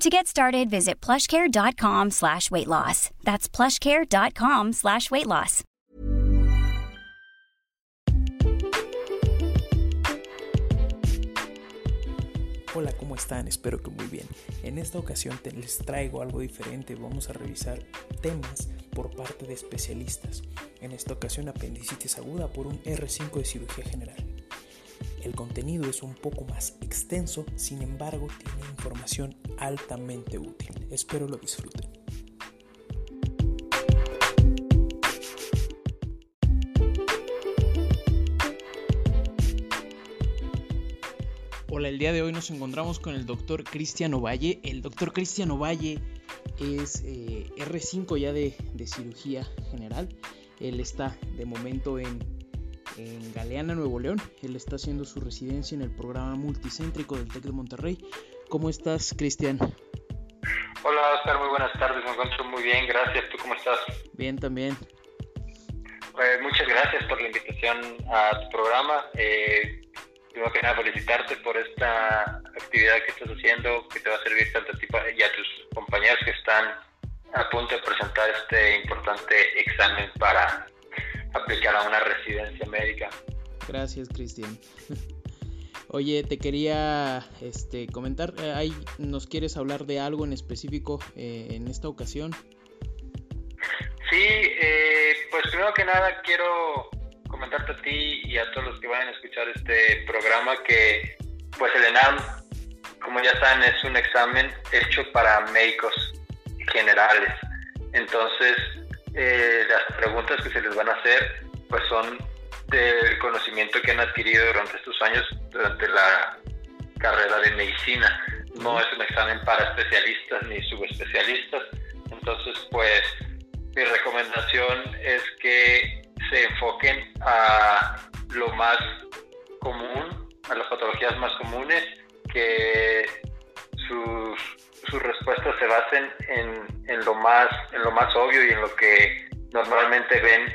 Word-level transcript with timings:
To 0.00 0.10
get 0.10 0.26
started, 0.26 0.68
visit 0.70 1.00
plushcare.com 1.00 2.10
slash 2.10 2.50
weight 2.50 2.66
loss. 2.68 3.10
That's 3.22 3.48
plushcare.com 3.48 4.72
slash 4.72 5.10
weight 5.10 5.26
loss. 5.26 5.64
Hola, 12.74 12.92
¿cómo 12.96 13.14
están? 13.14 13.46
Espero 13.46 13.80
que 13.82 13.90
muy 13.90 14.06
bien. 14.06 14.26
En 14.64 14.78
esta 14.78 14.98
ocasión 14.98 15.38
te- 15.38 15.52
les 15.52 15.78
traigo 15.78 16.22
algo 16.22 16.40
diferente. 16.40 16.96
Vamos 16.96 17.28
a 17.30 17.32
revisar 17.32 17.78
temas 18.20 18.68
por 18.92 19.14
parte 19.14 19.46
de 19.46 19.54
especialistas. 19.54 20.42
En 20.80 20.90
esta 20.92 21.12
ocasión 21.12 21.48
apendicitis 21.48 22.18
aguda 22.18 22.48
por 22.48 22.66
un 22.66 22.82
R5 22.82 23.38
de 23.38 23.44
cirugía 23.44 23.84
general. 23.84 24.16
El 25.24 25.34
contenido 25.34 25.88
es 25.88 26.02
un 26.02 26.14
poco 26.14 26.44
más 26.44 26.76
extenso, 26.82 27.46
sin 27.56 27.80
embargo 27.80 28.28
tiene 28.38 28.68
información 28.68 29.34
altamente 29.56 30.38
útil. 30.38 30.86
Espero 30.90 31.26
lo 31.26 31.38
disfruten. 31.38 31.90
Hola, 41.70 41.88
el 41.88 41.98
día 41.98 42.12
de 42.12 42.20
hoy 42.20 42.32
nos 42.32 42.50
encontramos 42.50 43.00
con 43.00 43.14
el 43.14 43.24
doctor 43.24 43.64
Cristian 43.64 44.12
Ovalle. 44.12 44.60
El 44.62 44.82
doctor 44.82 45.14
Cristian 45.14 45.50
Ovalle 45.50 46.00
es 46.60 47.02
eh, 47.02 47.50
R5 47.56 48.18
ya 48.18 48.34
de, 48.34 48.54
de 48.74 48.86
cirugía 48.86 49.48
general. 49.70 50.14
Él 50.60 50.80
está 50.80 51.18
de 51.38 51.46
momento 51.46 51.98
en, 51.98 52.43
en 52.96 53.32
Galeana, 53.32 53.74
Nuevo 53.74 53.98
León. 53.98 54.20
Él 54.42 54.56
está 54.56 54.76
haciendo 54.76 55.04
su 55.04 55.20
residencia 55.20 55.74
en 55.74 55.82
el 55.82 55.90
programa 55.90 56.34
multicéntrico 56.34 57.16
del 57.16 57.28
TEC 57.28 57.42
de 57.42 57.52
Monterrey. 57.52 57.98
¿Cómo 58.48 58.68
estás, 58.70 59.14
Cristian? 59.16 59.58
Hola 60.82 61.00
Oscar, 61.14 61.38
muy 61.38 61.48
buenas 61.48 61.72
tardes, 61.78 62.04
me 62.04 62.10
encuentro 62.10 62.44
muy 62.44 62.62
bien, 62.62 62.86
gracias. 62.86 63.28
¿Tú 63.30 63.38
cómo 63.38 63.54
estás? 63.54 63.78
Bien, 64.12 64.38
también. 64.38 64.76
Eh, 66.22 66.38
muchas 66.42 66.68
gracias 66.68 67.04
por 67.04 67.20
la 67.20 67.26
invitación 67.26 67.78
a 68.12 68.38
tu 68.40 68.48
programa. 68.50 69.06
Eh, 69.14 69.82
primero 70.30 70.52
que 70.52 70.62
nada, 70.62 70.76
felicitarte 70.76 71.36
por 71.38 71.56
esta 71.56 72.42
actividad 72.56 73.02
que 73.04 73.12
estás 73.12 73.28
haciendo, 73.28 73.88
que 73.88 74.00
te 74.00 74.10
va 74.10 74.16
a 74.16 74.22
servir 74.22 74.52
tanto 74.52 74.72
a 74.72 74.78
ti 74.78 74.86
y 75.16 75.22
a 75.22 75.32
tus 75.32 75.46
compañeros 75.74 76.18
que 76.24 76.30
están 76.30 76.74
a 77.34 77.50
punto 77.50 77.74
de 77.74 77.82
presentar 77.82 78.30
este 78.30 78.76
importante 78.76 79.60
examen 79.60 80.10
para 80.18 80.66
aplicar 81.34 81.76
a 81.76 81.86
una 81.86 82.00
residencia 82.00 82.66
médica. 82.66 83.10
Gracias, 83.68 84.08
Cristian. 84.08 84.58
Oye, 85.88 86.24
te 86.24 86.38
quería 86.38 87.24
este, 87.40 87.86
comentar, 87.86 88.34
eh, 88.42 88.52
ahí 88.52 88.74
¿nos 88.98 89.26
quieres 89.26 89.56
hablar 89.56 89.86
de 89.86 90.00
algo 90.00 90.24
en 90.24 90.32
específico 90.32 90.98
eh, 91.14 91.48
en 91.50 91.68
esta 91.68 91.88
ocasión? 91.88 92.32
Sí, 94.10 94.16
eh, 94.20 95.14
pues 95.30 95.44
primero 95.50 95.72
que 95.74 95.84
nada 95.84 96.20
quiero 96.22 96.88
comentarte 97.28 97.72
a 97.72 97.82
ti 97.82 98.22
y 98.24 98.38
a 98.38 98.50
todos 98.52 98.66
los 98.68 98.80
que 98.80 98.88
vayan 98.88 99.08
a 99.08 99.10
escuchar 99.12 99.48
este 99.54 100.04
programa 100.06 100.60
que 100.64 101.16
pues 101.58 101.72
el 101.76 101.84
ENAM, 101.84 102.16
como 103.00 103.22
ya 103.22 103.38
saben, 103.38 103.62
es 103.62 103.84
un 103.84 103.96
examen 103.96 104.52
hecho 104.72 105.02
para 105.12 105.40
médicos 105.52 105.94
generales. 106.72 107.32
Entonces, 107.92 108.56
eh, 109.14 109.64
las 109.68 109.96
preguntas 109.96 110.42
que 110.42 110.50
se 110.50 110.60
les 110.60 110.74
van 110.74 110.88
a 110.88 110.92
hacer 110.92 111.44
pues 111.68 111.82
son 111.88 112.18
del 112.68 113.18
conocimiento 113.18 113.80
que 113.82 113.90
han 113.92 114.00
adquirido 114.00 114.46
durante 114.46 114.76
estos 114.76 115.00
años, 115.02 115.24
durante 115.50 115.88
la 115.88 116.38
carrera 116.98 117.38
de 117.40 117.50
medicina. 117.52 118.20
No 118.60 118.80
es 118.80 118.86
un 118.94 119.02
examen 119.02 119.40
para 119.44 119.70
especialistas 119.70 120.42
ni 120.44 120.62
subespecialistas. 120.68 121.62
Entonces, 122.10 122.66
pues 122.70 123.02
mi 123.74 123.84
recomendación 123.84 124.96
es 125.02 125.22
que 125.40 126.02
se 126.30 126.44
enfoquen 126.44 127.12
a 127.20 127.96
lo 128.30 128.48
más 128.54 128.78
común, 129.60 130.32
a 130.48 130.54
las 130.54 130.66
patologías 130.68 131.16
más 131.18 131.32
comunes, 131.34 131.84
que 132.32 133.04
sus, 133.88 134.23
sus 134.94 135.02
respuestas 135.02 135.56
se 135.58 135.66
basen 135.66 136.08
en, 136.28 136.88
en 136.88 137.04
lo 137.04 137.14
más, 137.14 137.48
en 137.72 137.82
lo 137.82 137.90
más 137.90 138.14
obvio 138.14 138.44
y 138.44 138.50
en 138.50 138.60
lo 138.60 138.72
que 138.76 139.28
normalmente 139.52 140.20
ven 140.20 140.54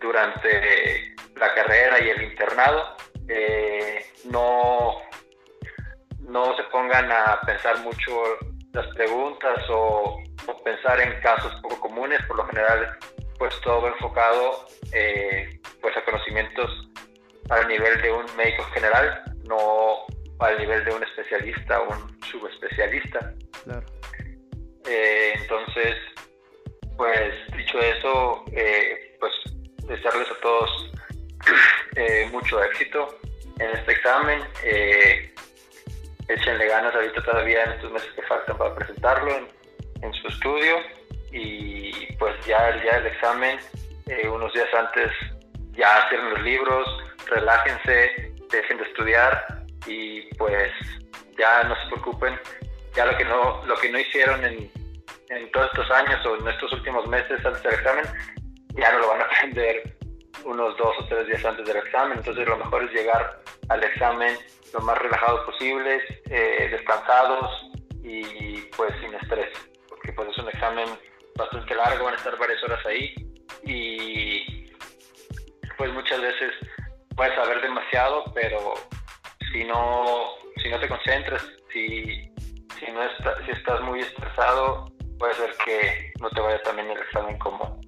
durante 0.00 1.14
la 1.36 1.52
carrera 1.54 2.02
y 2.02 2.08
el 2.08 2.22
internado. 2.22 2.96
Eh, 3.28 4.06
no, 4.24 4.94
no 6.20 6.56
se 6.56 6.62
pongan 6.64 7.12
a 7.12 7.38
pensar 7.42 7.78
mucho 7.80 8.22
las 8.72 8.86
preguntas 8.94 9.58
o, 9.68 10.18
pensar 10.64 10.98
en 11.00 11.20
casos 11.20 11.52
poco 11.60 11.78
comunes, 11.78 12.24
por 12.26 12.38
lo 12.38 12.46
general 12.46 12.96
pues 13.38 13.54
todo 13.60 13.86
enfocado 13.88 14.66
eh, 14.94 15.60
pues 15.82 15.94
a 15.94 16.04
conocimientos 16.06 16.70
al 17.50 17.68
nivel 17.68 18.00
de 18.00 18.12
un 18.12 18.24
médico 18.36 18.62
general, 18.72 19.22
no 19.46 20.06
al 20.40 20.58
nivel 20.58 20.84
de 20.84 20.94
un 20.94 21.02
especialista 21.02 21.80
o 21.80 21.94
un 21.94 22.22
subespecialista. 22.22 23.34
Claro. 23.64 23.86
Eh, 24.86 25.32
entonces, 25.36 25.96
pues 26.96 27.34
dicho 27.56 27.78
eso, 27.80 28.44
eh, 28.52 29.16
pues 29.18 29.32
desearles 29.86 30.30
a 30.30 30.40
todos 30.40 30.90
eh, 31.96 32.28
mucho 32.30 32.62
éxito 32.62 33.18
en 33.58 33.70
este 33.70 33.92
examen. 33.92 34.40
Eh, 34.64 35.34
échenle 36.28 36.66
ganas 36.66 36.94
ahorita 36.94 37.22
todavía 37.22 37.64
en 37.64 37.72
estos 37.72 37.92
meses 37.92 38.08
que 38.14 38.22
faltan 38.22 38.56
para 38.56 38.74
presentarlo 38.74 39.30
en, 39.36 39.48
en 40.02 40.12
su 40.14 40.28
estudio 40.28 40.76
y 41.32 42.12
pues 42.14 42.34
ya 42.46 42.68
el 42.70 42.80
día 42.82 43.00
del 43.00 43.06
examen, 43.08 43.58
unos 44.30 44.52
días 44.52 44.68
antes, 44.72 45.10
ya 45.72 46.08
cierren 46.08 46.30
los 46.30 46.42
libros, 46.42 46.88
relájense, 47.26 48.32
dejen 48.50 48.78
de 48.78 48.84
estudiar 48.84 49.63
y 49.86 50.22
pues 50.36 50.72
ya 51.38 51.64
no 51.64 51.74
se 51.76 51.86
preocupen, 51.88 52.38
ya 52.94 53.06
lo 53.06 53.16
que 53.16 53.24
no, 53.24 53.64
lo 53.66 53.76
que 53.76 53.90
no 53.90 53.98
hicieron 53.98 54.44
en, 54.44 54.70
en 55.30 55.50
todos 55.52 55.66
estos 55.72 55.90
años 55.90 56.24
o 56.26 56.36
en 56.36 56.48
estos 56.48 56.72
últimos 56.72 57.06
meses 57.08 57.44
antes 57.44 57.62
del 57.62 57.74
examen, 57.74 58.04
ya 58.76 58.92
no 58.92 58.98
lo 59.00 59.08
van 59.08 59.22
a 59.22 59.24
aprender 59.36 59.96
unos 60.44 60.76
dos 60.76 60.94
o 61.00 61.06
tres 61.06 61.26
días 61.26 61.44
antes 61.44 61.66
del 61.66 61.78
examen, 61.78 62.18
entonces 62.18 62.46
lo 62.46 62.56
mejor 62.56 62.84
es 62.84 62.92
llegar 62.92 63.40
al 63.68 63.82
examen 63.82 64.36
lo 64.72 64.80
más 64.80 64.98
relajados 64.98 65.40
posibles, 65.46 66.02
eh, 66.30 66.68
descansados 66.70 67.70
y 68.02 68.56
pues 68.76 68.92
sin 69.00 69.14
estrés, 69.14 69.50
porque 69.88 70.12
pues 70.12 70.28
es 70.30 70.38
un 70.38 70.48
examen 70.48 70.88
bastante 71.36 71.74
largo, 71.74 72.04
van 72.04 72.14
a 72.14 72.16
estar 72.16 72.36
varias 72.38 72.62
horas 72.64 72.84
ahí 72.86 73.14
y 73.62 74.70
pues 75.76 75.92
muchas 75.92 76.20
veces 76.20 76.52
puedes 77.16 77.34
saber 77.34 77.60
demasiado, 77.62 78.24
pero 78.34 78.74
si 79.54 79.62
no, 79.62 80.34
si 80.60 80.68
no 80.68 80.80
te 80.80 80.88
concentras, 80.88 81.40
si, 81.72 82.06
si, 82.76 82.90
no 82.90 83.02
si 83.46 83.52
estás 83.52 83.80
muy 83.82 84.00
estresado, 84.00 84.86
puede 85.16 85.32
ser 85.34 85.54
que 85.64 86.12
no 86.20 86.28
te 86.30 86.40
vaya 86.40 86.60
también 86.62 86.90
el 86.90 86.98
examen 86.98 87.38
como, 87.38 87.80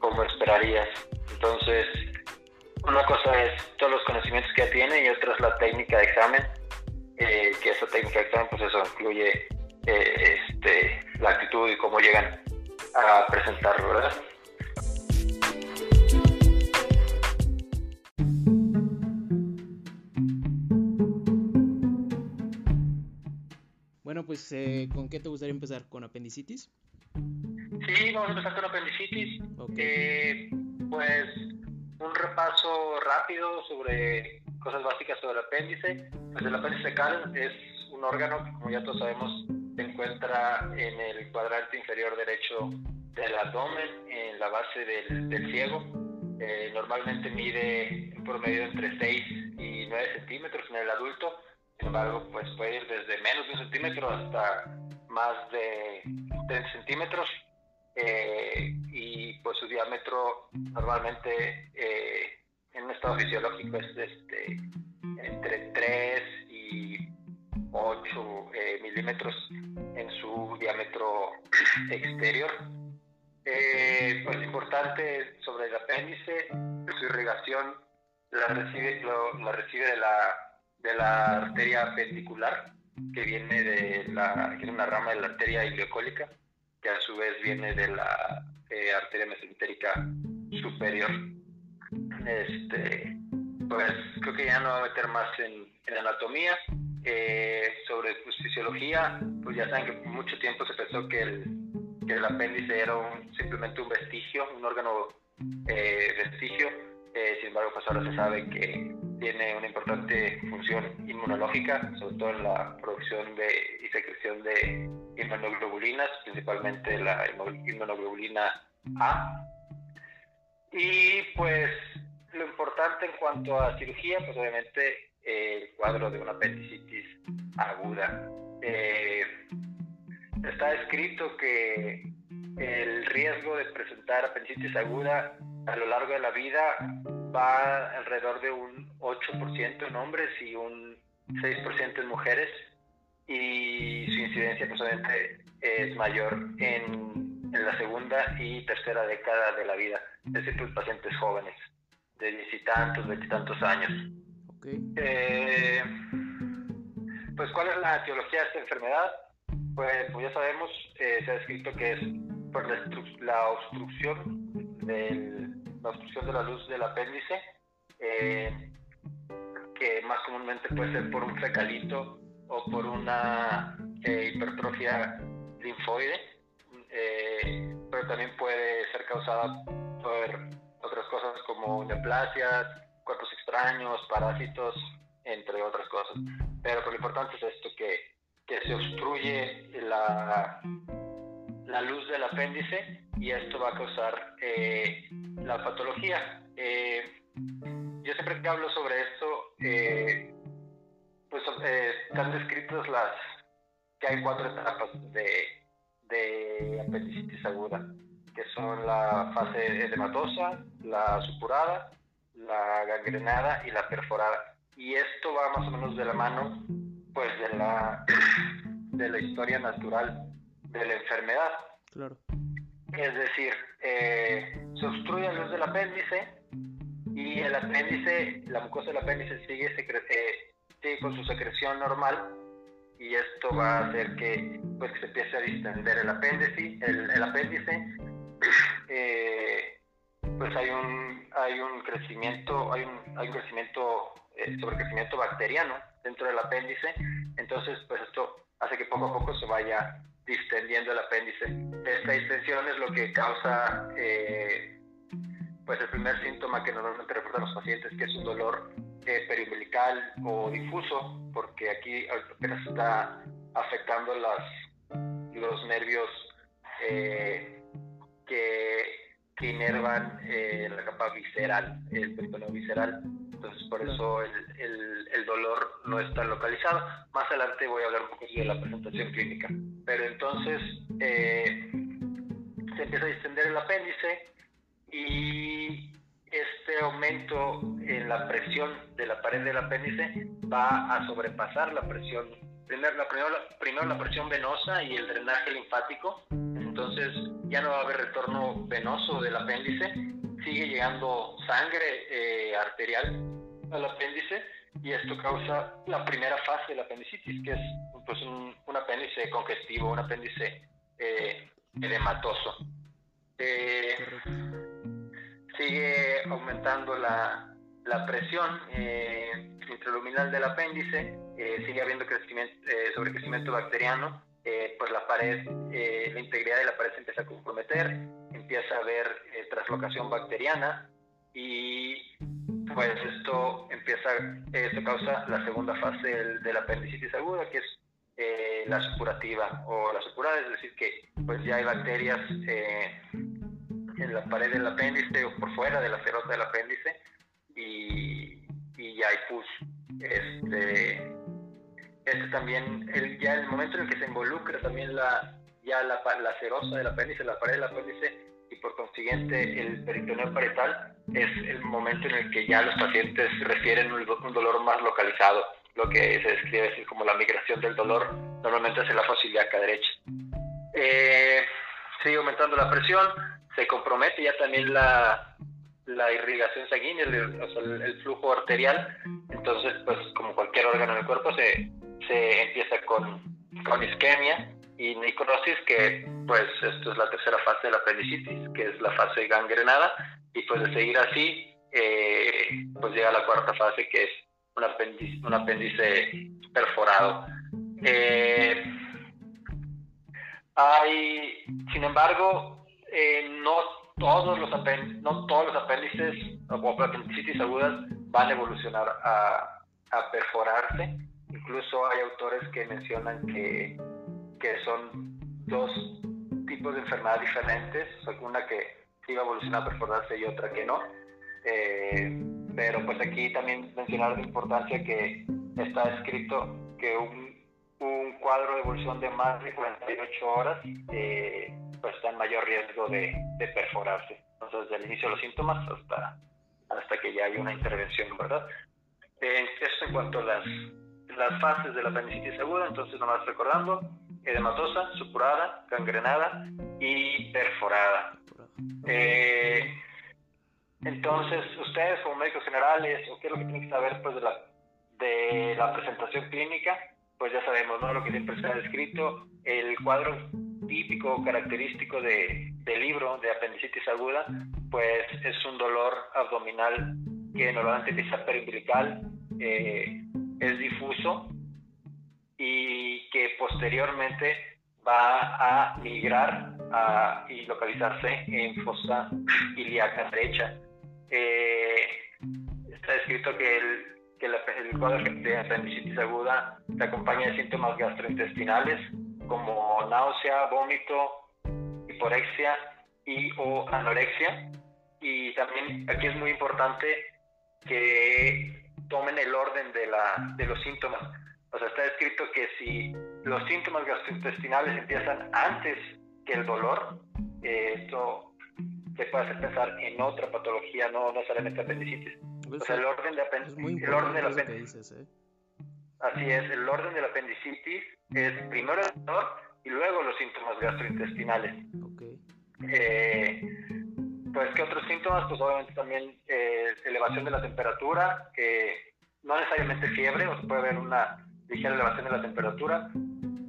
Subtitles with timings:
[0.00, 0.88] como esperarías.
[1.30, 1.86] Entonces,
[2.84, 6.04] una cosa es todos los conocimientos que ya tiene y otra es la técnica de
[6.04, 6.42] examen,
[7.18, 9.46] eh, que esa técnica de examen, pues eso incluye
[9.86, 12.42] eh, este, la actitud y cómo llegan
[12.96, 14.12] a presentarlo, ¿verdad?
[24.32, 25.82] Pues, eh, ¿con qué te gustaría empezar?
[25.90, 26.70] ¿Con apendicitis?
[27.12, 29.42] Sí, vamos a empezar con apendicitis.
[29.76, 30.48] Eh,
[30.88, 31.26] pues,
[31.98, 36.10] un repaso rápido sobre cosas básicas sobre el apéndice.
[36.32, 37.52] Pues el apéndice fecal es
[37.92, 39.44] un órgano que, como ya todos sabemos,
[39.76, 42.70] se encuentra en el cuadrante inferior derecho
[43.12, 45.84] del abdomen, en la base del, del ciego.
[46.40, 49.26] Eh, normalmente mide en promedio entre 6
[49.58, 51.36] y 9 centímetros en el adulto.
[51.82, 54.64] Sin embargo, pues puede ir desde menos de un centímetro hasta
[55.08, 56.00] más de
[56.46, 57.28] 30 centímetros.
[57.96, 62.38] Eh, y pues su diámetro normalmente eh,
[62.72, 64.58] en un estado fisiológico es este,
[65.02, 66.98] entre 3 y
[67.72, 71.32] 8 eh, milímetros en su diámetro
[71.90, 72.52] exterior.
[73.44, 76.46] Eh, pues importante sobre el apéndice,
[76.96, 77.74] su irrigación
[78.30, 79.02] la recibe,
[79.40, 80.51] la recibe de, la,
[80.82, 82.72] de la arteria appendicular,
[83.14, 86.28] que viene de la, que es una rama de la arteria ileocólica,
[86.80, 90.06] que a su vez viene de la eh, arteria mesentérica
[90.60, 91.10] superior.
[92.26, 93.16] Este,
[93.68, 96.56] pues creo que ya no va a meter más en, en anatomía.
[97.04, 101.44] Eh, sobre pues, fisiología, pues ya saben que mucho tiempo se pensó que el,
[102.06, 105.08] que el apéndice era un, simplemente un vestigio, un órgano
[105.68, 106.68] eh, vestigio.
[107.14, 112.30] Eh, sin embargo, pues ahora se sabe que tiene una importante función inmunológica, sobre todo
[112.30, 118.60] en la producción de, y secreción de inmunoglobulinas, principalmente la inmunoglobulina
[118.98, 119.46] A.
[120.72, 121.70] Y pues
[122.32, 127.06] lo importante en cuanto a cirugía, pues obviamente el cuadro de una apendicitis
[127.58, 128.28] aguda.
[128.60, 129.22] Eh,
[130.50, 132.02] está escrito que
[132.58, 136.60] el riesgo de presentar apendicitis aguda a lo largo de la vida
[137.34, 140.96] va alrededor de un 8% en hombres y un
[141.28, 142.50] 6% en mujeres
[143.26, 144.80] y su incidencia pues
[145.60, 150.72] es mayor en, en, la segunda y tercera década de la vida, es decir, pues
[150.72, 151.54] pacientes jóvenes
[152.18, 153.90] de diez y tantos, veintitantos años.
[154.96, 155.82] Eh,
[157.36, 159.12] pues, ¿cuál es la etiología de esta enfermedad?
[159.74, 160.70] Pues, pues ya sabemos,
[161.00, 162.00] eh, se ha descrito que es
[162.52, 162.68] por
[163.22, 165.51] la, obstrucción del,
[165.82, 167.42] la obstrucción de la luz del apéndice,
[167.98, 168.72] eh,
[169.74, 172.18] que más comúnmente puede ser por un fecalito
[172.48, 175.18] o por una hipertrofia
[175.60, 176.20] linfoide,
[177.90, 179.64] pero también puede ser causada
[180.02, 182.66] por otras cosas como neoplasias,
[183.04, 184.74] cuerpos extraños, parásitos,
[185.24, 186.16] entre otras cosas.
[186.62, 188.00] Pero lo importante es esto, que,
[188.46, 190.60] que se obstruye la,
[191.66, 196.42] la luz del apéndice y esto va a causar eh, la patología.
[196.56, 197.22] Eh,
[198.02, 199.26] yo siempre que hablo sobre esto,
[199.60, 200.34] eh,
[201.30, 201.42] pues
[202.08, 203.12] están descritas las
[204.00, 205.44] que hay cuatro etapas de,
[206.08, 207.86] de apendicitis aguda,
[208.34, 211.92] que son la fase edematosa, la supurada,
[212.34, 214.56] la gangrenada y la perforada.
[214.76, 216.64] Y esto va más o menos de la mano
[217.14, 218.04] pues de la,
[218.92, 220.31] de la historia natural
[220.72, 221.50] de la enfermedad.
[221.92, 222.16] Claro.
[222.96, 223.52] Es decir,
[223.82, 226.28] eh, se obstruye la luz del apéndice
[227.14, 232.34] y el apéndice, la mucosa del apéndice sigue, eh, sigue con su secreción normal
[232.98, 237.10] y esto va a hacer que pues que se empiece a distender el apéndice, el,
[237.10, 237.86] el apéndice
[238.88, 239.78] eh,
[240.38, 245.74] pues hay un, hay un crecimiento, hay un, hay un crecimiento, eh, sobrecrecimiento bacteriano
[246.04, 246.94] dentro del apéndice,
[247.36, 251.44] entonces pues esto hace que poco a poco se vaya distendiendo el apéndice.
[251.90, 254.80] Esta distensión es lo que causa eh,
[255.64, 258.70] pues el primer síntoma que normalmente reportan los pacientes, que es un dolor
[259.06, 263.22] eh, periumbilical o difuso, porque aquí apenas está
[263.54, 266.08] afectando las, los nervios
[266.88, 267.62] eh,
[268.26, 269.02] que
[269.36, 273.02] que inervan eh, la capa visceral, el peritoneo visceral.
[273.42, 276.86] Entonces, por eso el, el, el, dolor no está localizado.
[277.12, 279.48] Más adelante voy a hablar un poco de la presentación clínica.
[279.84, 280.62] Pero entonces
[281.00, 281.70] eh,
[282.76, 284.28] se empieza a distender el apéndice
[284.92, 285.90] y
[286.30, 292.28] este aumento, en la presión de la pared del apéndice va a sobrepasar la presión,
[292.68, 293.08] primero la,
[293.58, 297.12] primero, la presión venosa y el drenaje linfático, entonces
[297.48, 299.92] ya no va a haber retorno venoso del apéndice,
[300.44, 303.31] sigue llegando sangre eh, arterial
[303.72, 304.42] al apéndice
[304.82, 307.60] y esto causa la primera fase de la apendicitis, que es
[308.06, 310.62] pues, un, apéndice congestivo, un apéndice
[310.98, 311.50] eh,
[311.80, 312.66] edematoso.
[313.38, 313.96] Eh,
[315.56, 323.52] sigue aumentando la, la presión eh, intraluminal del apéndice, eh, sigue habiendo crecimiento, eh, sobrecrecimiento
[323.52, 327.86] bacteriano, eh, pues la pared, la integridad de la pared se empieza a comprometer,
[328.32, 329.06] empieza a haber
[329.50, 330.90] traslocación bacteriana
[331.32, 331.94] y
[332.74, 334.08] pues esto empieza,
[334.52, 337.64] esto causa la segunda fase de la apendicitis aguda, que es
[338.68, 344.52] la supurativa o la supurada, es decir, que pues ya hay bacterias en la pared
[344.52, 347.00] del apéndice o por fuera de la cerota del apéndice
[347.56, 349.46] y, y ya hay pus.
[350.00, 351.12] Este,
[352.04, 356.02] este también, el, ya el momento en el que se involucra también la, ya la,
[356.20, 358.31] la serosa del apéndice, la pared del apéndice
[358.76, 363.92] por consiguiente el peritoneo parietal es el momento en el que ya los pacientes refieren
[363.92, 368.12] un, dolor más localizado, lo que se describe como la migración del dolor
[368.42, 369.88] normalmente hacia la fosa ilíaca derecha.
[370.74, 371.42] Eh,
[372.02, 373.08] sigue aumentando la presión,
[373.54, 375.36] se compromete ya también la,
[375.86, 378.96] la irrigación sanguínea, el, el, flujo arterial.
[379.30, 381.70] Entonces, pues como cualquier órgano del cuerpo, se,
[382.06, 383.22] se empieza con,
[383.64, 384.52] con isquemia
[384.82, 388.90] y necrosis, que pues esto es la tercera fase de la apendicitis, que es la
[388.92, 389.92] fase gangrenada.
[390.34, 394.10] Y pues de seguir así, eh, pues llega la cuarta fase, que es
[394.56, 396.10] un apéndice, un apéndice
[396.52, 397.26] perforado.
[397.84, 398.64] Eh,
[400.56, 403.54] hay, sin embargo, eh, no
[403.98, 404.50] todos los
[405.00, 409.60] no todos los apéndices o apendicitis agudas van a evolucionar a,
[409.92, 410.98] a, perforarse.
[411.28, 413.78] Incluso hay autores que mencionan que,
[414.42, 414.90] que son
[415.46, 415.70] dos
[416.48, 417.88] tipos de enfermedad diferentes,
[418.20, 418.82] una que
[419.14, 420.80] va a evolucionar perforarse y otra que no.
[421.44, 422.22] Eh,
[422.54, 425.24] pero pues aquí también mencionar la importancia que
[425.56, 427.32] está escrito que un,
[427.78, 430.58] un cuadro de evolución de más de 48 horas
[430.92, 433.14] eh, pues está en mayor riesgo de,
[433.54, 434.22] perforarse.
[434.34, 436.16] Entonces, desde el inicio de los síntomas hasta,
[436.68, 438.46] hasta que ya hay una intervención, ¿verdad?
[439.20, 440.44] Eh, esto en cuanto a las,
[441.16, 443.80] las fases de la apendicitis aguda, entonces nomás recordando,
[444.24, 446.46] edematosa, supurada, gangrenada
[446.80, 448.18] y perforada.
[448.86, 449.74] Eh,
[450.84, 454.16] entonces, ustedes como médicos generales, ¿o qué es lo que tienen que saber pues,
[454.98, 456.76] de, la, presentación clínica?
[457.18, 457.92] Pues ya sabemos, ¿no?
[457.92, 460.16] Lo que siempre ha descrito, el cuadro
[460.66, 464.26] típico, característico de, del libro de apendicitis aguda,
[464.70, 466.96] pues es un dolor abdominal
[467.36, 469.02] que normalmente empieza perimbilical,
[469.38, 470.02] eh,
[470.40, 471.31] es difuso
[472.44, 479.08] y que posteriormente va a migrar a, y localizarse en fosa
[479.56, 480.58] ilíaca derecha.
[481.08, 481.86] Eh,
[482.74, 483.84] está escrito que el,
[484.18, 488.80] que el cuadro de apendicitis aguda se acompaña de síntomas gastrointestinales,
[489.28, 491.28] como náusea, vómito,
[491.88, 492.56] hiporexia
[493.06, 494.50] y o anorexia.
[495.00, 496.86] Y también aquí es muy importante
[497.68, 501.21] que tomen el orden de, la, de los síntomas.
[501.52, 502.92] O sea, está escrito que si
[503.24, 505.78] los síntomas gastrointestinales empiezan antes
[506.24, 506.98] que el dolor,
[507.42, 508.32] eh, esto
[508.96, 512.18] se puede hacer pensar en otra patología, no necesariamente apendicitis.
[512.50, 513.82] o sea, el orden de apendicitis.
[513.82, 514.92] El orden de apendicitis.
[514.92, 515.06] ¿eh?
[516.00, 519.28] Así es, el orden de la apendicitis es primero el dolor
[519.64, 521.54] y luego los síntomas gastrointestinales.
[521.94, 522.18] Okay.
[522.68, 523.42] Eh,
[524.32, 525.26] pues, ¿qué otros síntomas?
[525.28, 530.62] Pues obviamente también eh, elevación de la temperatura, que no necesariamente fiebre, o se puede
[530.62, 532.88] ver una ligera elevación de la temperatura,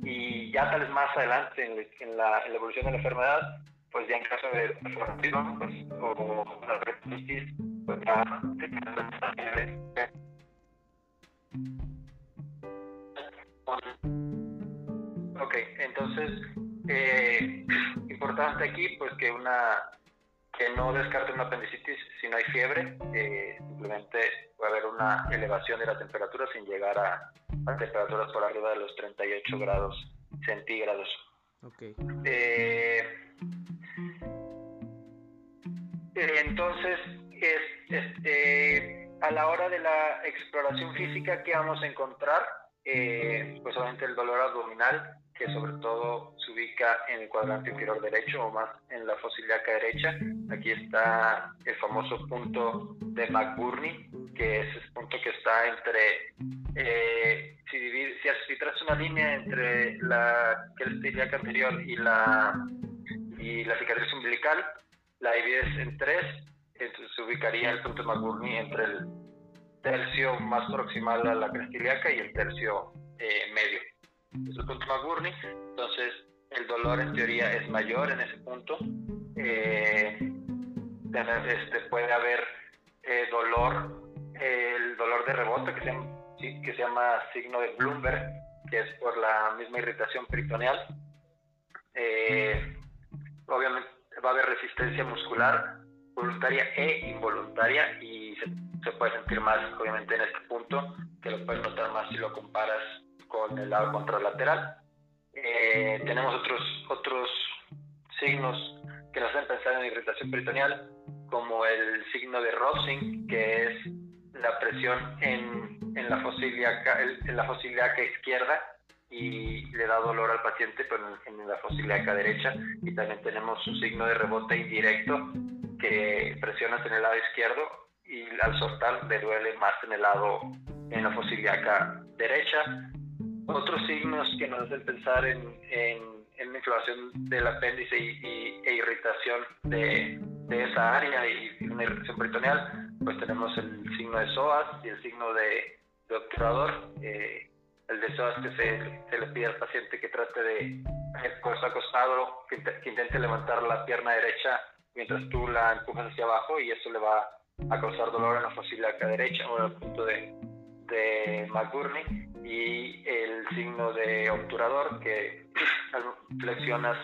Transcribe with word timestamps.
y 0.03 0.51
ya 0.51 0.69
tal 0.69 0.81
vez 0.81 0.89
más 0.89 1.15
adelante 1.15 1.87
en, 2.01 2.17
la, 2.17 2.39
evolución 2.47 2.85
de 2.85 2.91
la 2.91 2.97
enfermedad, 2.97 3.57
pues 3.91 4.07
ya 4.07 4.17
en 4.17 4.23
caso 4.25 4.47
de 4.53 4.77
pues, 4.81 4.95
o 6.01 6.45
la 6.67 6.79
pues 7.85 7.99
Ok, 15.41 15.55
entonces, 15.79 16.31
eh, 16.89 17.65
importante 18.09 18.69
aquí, 18.69 18.95
pues 18.97 19.13
que 19.15 19.31
una 19.31 19.77
que 20.57 20.69
no 20.75 20.93
descarte 20.93 21.33
una 21.33 21.43
apendicitis 21.43 21.97
si 22.21 22.29
no 22.29 22.37
hay 22.37 22.43
fiebre, 22.45 22.97
eh, 23.15 23.57
simplemente 23.57 24.19
puede 24.55 24.71
haber 24.71 24.85
una 24.85 25.27
elevación 25.31 25.79
de 25.79 25.87
la 25.87 25.97
temperatura 25.97 26.45
sin 26.53 26.63
llegar 26.65 26.97
a, 26.97 27.31
temperaturas 27.65 28.31
por 28.31 28.43
arriba 28.43 28.71
de 28.71 28.77
los 28.77 28.95
38 28.95 29.59
grados 29.59 29.95
centígrados. 30.45 31.07
Okay. 31.61 31.95
Eh, 32.25 33.01
entonces, 36.15 36.99
es, 37.41 39.21
a 39.21 39.31
la 39.31 39.47
hora 39.47 39.69
de 39.69 39.79
la 39.79 40.25
exploración 40.25 40.93
física, 40.95 41.43
¿qué 41.43 41.53
vamos 41.53 41.81
a 41.81 41.87
encontrar? 41.87 42.41
Eh, 42.85 43.59
pues 43.63 43.77
obviamente 43.77 44.05
el 44.05 44.15
dolor 44.15 44.41
abdominal, 44.41 45.17
que 45.37 45.45
sobre 45.47 45.73
todo 45.81 46.35
se 46.37 46.51
ubica 46.51 46.99
en 47.09 47.21
el 47.21 47.29
cuadrante 47.29 47.71
inferior 47.71 48.01
derecho 48.01 48.45
o 48.45 48.51
más 48.51 48.69
en 48.89 49.05
la 49.05 49.15
fosa 49.17 49.41
ilíaca 49.41 49.71
derecha. 49.73 50.17
Aquí 50.51 50.71
está 50.71 51.53
el 51.65 51.75
famoso 51.75 52.25
punto 52.27 52.95
de 52.99 53.27
McBurney, 53.27 54.09
que 54.35 54.61
es 54.61 54.75
el 54.75 54.93
punto 54.93 55.17
que 55.23 55.29
está 55.29 55.67
entre, 55.67 56.33
eh, 56.75 57.57
si, 57.69 57.77
divide, 57.77 58.15
si, 58.21 58.55
si 58.55 58.83
una 58.83 58.95
línea 58.95 59.35
entre 59.35 59.97
la 59.99 60.65
cresta 60.75 61.07
ilíaca 61.07 61.37
anterior 61.37 61.81
y 61.81 61.95
la, 61.95 62.53
y 63.37 63.63
la 63.63 63.77
cicatriz 63.79 64.13
umbilical, 64.13 64.63
la 65.19 65.31
divides 65.33 65.77
en 65.79 65.97
tres, 65.97 66.25
entonces 66.75 67.15
se 67.15 67.21
ubicaría 67.21 67.71
el 67.71 67.81
punto 67.81 68.03
de 68.03 68.07
McBurney 68.07 68.57
entre 68.57 68.83
el 68.83 68.99
tercio 69.81 70.39
más 70.39 70.71
proximal 70.71 71.25
a 71.27 71.35
la 71.35 71.49
cresta 71.49 71.77
ilíaca 71.77 72.11
y 72.11 72.19
el 72.19 72.33
tercio 72.33 72.93
eh, 73.19 73.51
medio. 73.53 73.92
Es 74.33 74.57
el 74.57 74.65
punto 74.65 74.85
McBurney, 74.87 75.33
entonces 75.43 76.13
el 76.51 76.67
dolor 76.67 76.99
en 76.99 77.13
teoría 77.13 77.51
es 77.53 77.69
mayor 77.69 78.11
en 78.11 78.21
ese 78.21 78.37
punto. 78.37 78.77
Eh, 79.35 80.17
este, 81.47 81.79
puede 81.89 82.11
haber 82.11 82.43
eh, 83.03 83.27
dolor, 83.31 84.11
el 84.39 84.97
dolor 84.97 85.25
de 85.25 85.33
rebote 85.33 85.73
que 85.75 85.81
se, 85.81 85.85
llama, 85.85 86.05
que 86.39 86.73
se 86.73 86.77
llama 86.77 87.21
signo 87.33 87.61
de 87.61 87.75
Bloomberg, 87.77 88.31
que 88.69 88.79
es 88.79 88.93
por 88.99 89.17
la 89.17 89.55
misma 89.57 89.79
irritación 89.79 90.25
peritoneal. 90.25 90.79
obviamente 93.47 93.89
va 94.23 94.29
a 94.29 94.33
haber 94.33 94.45
resistencia 94.45 95.03
muscular 95.03 95.79
voluntaria 96.15 96.63
e 96.75 97.09
involuntaria 97.09 98.01
y 98.01 98.35
se 98.37 98.45
se 98.83 98.91
puede 98.93 99.13
sentir 99.13 99.39
más, 99.39 99.59
obviamente, 99.79 100.15
en 100.15 100.21
este 100.21 100.39
punto, 100.47 100.95
que 101.21 101.31
lo 101.31 101.45
puedes 101.45 101.63
notar 101.63 101.91
más 101.91 102.09
si 102.09 102.15
lo 102.15 102.33
comparas 102.33 102.81
con 103.33 103.57
el 103.57 103.69
lado 103.71 103.91
contralateral. 103.91 104.77
Eh, 105.33 105.99
tenemos 106.05 106.35
otros, 106.35 106.61
otros 106.87 107.29
signos 108.19 108.55
que 109.11 109.19
nos 109.19 109.31
hacen 109.31 109.47
pensar 109.47 109.73
en 109.73 109.87
irritación 109.87 110.29
peritoneal, 110.29 110.87
como 111.31 111.65
el 111.65 112.05
signo 112.11 112.39
de 112.41 112.51
Rossing, 112.51 113.27
que 113.27 113.65
es 113.65 113.85
la 114.33 114.59
presión 114.59 115.17
en, 115.21 115.79
en 115.97 116.09
la 116.09 116.21
fosiliaca, 116.21 118.03
izquierda 118.03 118.61
y 119.09 119.65
le 119.71 119.87
da 119.87 119.97
dolor 119.97 120.29
al 120.29 120.41
paciente 120.41 120.85
pero 120.89 121.03
en, 121.25 121.39
en 121.39 121.47
la 121.47 121.57
fosiliaca 121.57 122.13
derecha. 122.13 122.53
Y 122.83 122.93
también 122.93 123.21
tenemos 123.23 123.65
un 123.65 123.79
signo 123.79 124.05
de 124.05 124.13
rebote 124.13 124.57
indirecto 124.57 125.33
que 125.79 126.37
presionas 126.39 126.85
en 126.85 126.93
el 126.93 127.01
lado 127.01 127.17
izquierdo 127.17 127.61
y 128.05 128.25
al 128.41 128.59
soltar 128.59 129.05
le 129.05 129.19
duele 129.19 129.57
más 129.57 129.73
en 129.83 129.93
el 129.93 130.01
lado, 130.03 130.41
en 130.91 131.03
la 131.03 131.11
fosiliaca 131.11 131.99
derecha. 132.15 132.91
Otros 133.47 133.85
signos 133.87 134.27
que 134.39 134.47
nos 134.47 134.61
hacen 134.61 134.85
pensar 134.85 135.25
en, 135.25 135.59
en, 135.69 136.13
inflamación 136.55 137.11
del 137.29 137.47
apéndice 137.47 137.97
y, 137.97 138.61
e 138.63 138.73
irritación 138.75 139.41
de, 139.63 140.19
de, 140.47 140.63
esa 140.63 140.97
área 140.97 141.27
y 141.27 141.63
una 141.65 141.83
irritación 141.83 142.17
peritoneal, 142.17 142.89
pues 143.03 143.17
tenemos 143.19 143.57
el 143.57 143.83
signo 143.97 144.19
de 144.19 144.27
psoas 144.33 144.67
y 144.85 144.89
el 144.89 145.01
signo 145.01 145.33
de, 145.33 145.79
de 146.09 146.15
obturador. 146.15 146.71
Eh, 147.01 147.49
el 147.89 147.99
de 147.99 148.15
psoas 148.15 148.35
que 148.41 148.49
se, 148.55 149.01
se, 149.09 149.17
le 149.19 149.27
pide 149.27 149.47
al 149.47 149.57
paciente 149.57 149.99
que 149.99 150.07
trate 150.09 150.41
de, 150.41 150.83
pues 151.41 151.61
acostado, 151.63 152.45
que, 152.49 152.63
que 152.63 152.89
intente 152.89 153.19
levantar 153.19 153.61
la 153.63 153.85
pierna 153.85 154.11
derecha 154.11 154.61
mientras 154.95 155.27
tú 155.29 155.47
la 155.47 155.73
empujas 155.73 156.11
hacia 156.11 156.23
abajo 156.23 156.59
y 156.59 156.71
eso 156.71 156.91
le 156.91 156.99
va 156.99 157.27
a 157.69 157.81
causar 157.81 158.11
dolor 158.11 158.37
en 158.37 158.43
la 158.43 158.51
fosiliaca 158.51 159.07
derecha 159.07 159.49
o 159.49 159.57
en 159.57 159.65
el 159.65 159.71
punto 159.73 160.05
de, 160.05 160.33
de 160.87 161.47
McBurney 161.51 162.32
y 162.43 163.07
el 163.07 163.47
signo 163.49 163.93
de 163.93 164.29
obturador 164.29 164.99
que 164.99 165.47
flexionas 166.39 166.97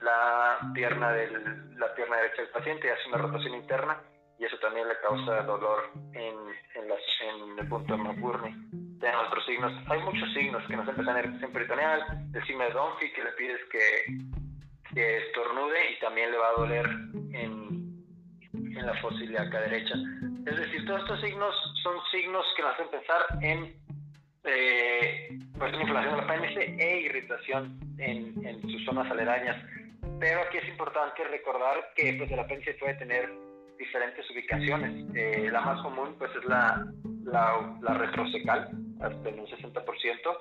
la 0.00 0.58
pierna, 0.74 1.12
del, 1.12 1.78
la 1.78 1.94
pierna 1.94 2.16
derecha 2.16 2.42
del 2.42 2.50
paciente 2.50 2.86
y 2.86 2.90
hace 2.90 3.08
una 3.08 3.18
rotación 3.18 3.54
interna 3.54 4.00
y 4.38 4.44
eso 4.44 4.56
también 4.58 4.88
le 4.88 4.94
causa 5.02 5.42
dolor 5.42 5.90
en, 6.14 6.34
en, 6.74 6.84
en 6.84 7.58
el 7.58 7.68
punto 7.68 7.94
de 7.94 8.02
McBurney. 8.02 8.54
Tenemos 8.98 9.28
otros 9.28 9.44
signos, 9.44 9.72
hay 9.88 10.02
muchos 10.02 10.32
signos 10.32 10.66
que 10.66 10.76
nos 10.76 10.88
empiezan 10.88 11.18
irritación 11.18 11.52
peritoneal, 11.52 12.02
el 12.34 12.46
signo 12.46 12.64
de 12.64 12.70
Dunphy 12.70 13.12
que 13.12 13.24
le 13.24 13.32
pides 13.32 13.60
que, 13.70 14.94
que 14.94 15.18
estornude 15.26 15.92
y 15.92 15.98
también 16.00 16.30
le 16.30 16.38
va 16.38 16.48
a 16.48 16.52
doler 16.52 16.86
en 17.32 17.70
en 18.52 18.86
la 18.86 18.94
fosa 19.00 19.22
ilíaca 19.22 19.60
derecha. 19.60 19.94
Es 20.46 20.56
decir, 20.56 20.84
todos 20.86 21.02
estos 21.02 21.20
signos 21.20 21.54
son 21.82 21.96
signos 22.10 22.44
que 22.56 22.62
nos 22.62 22.72
hacen 22.74 22.88
pensar 22.88 23.26
en 23.42 23.74
eh, 24.44 25.38
pues, 25.58 25.72
inflamación 25.74 26.16
del 26.16 26.24
apéndice 26.24 26.76
e 26.78 27.00
irritación 27.00 27.78
en, 27.98 28.46
en, 28.46 28.62
sus 28.62 28.84
zonas 28.84 29.10
aledañas. 29.10 29.62
Pero 30.18 30.40
aquí 30.42 30.58
es 30.58 30.68
importante 30.68 31.24
recordar 31.24 31.92
que 31.94 32.14
pues, 32.14 32.30
el 32.30 32.38
apéndice 32.38 32.74
puede 32.74 32.94
tener 32.94 33.30
diferentes 33.78 34.28
ubicaciones. 34.30 35.06
Eh, 35.14 35.48
la 35.50 35.60
más 35.60 35.82
común 35.82 36.14
pues, 36.18 36.30
es 36.36 36.44
la, 36.44 36.86
la, 37.24 37.76
la 37.80 37.94
retrocecal, 37.94 38.70
hasta 39.00 39.28
en 39.28 39.40
un 39.40 39.46
60%. 39.46 40.38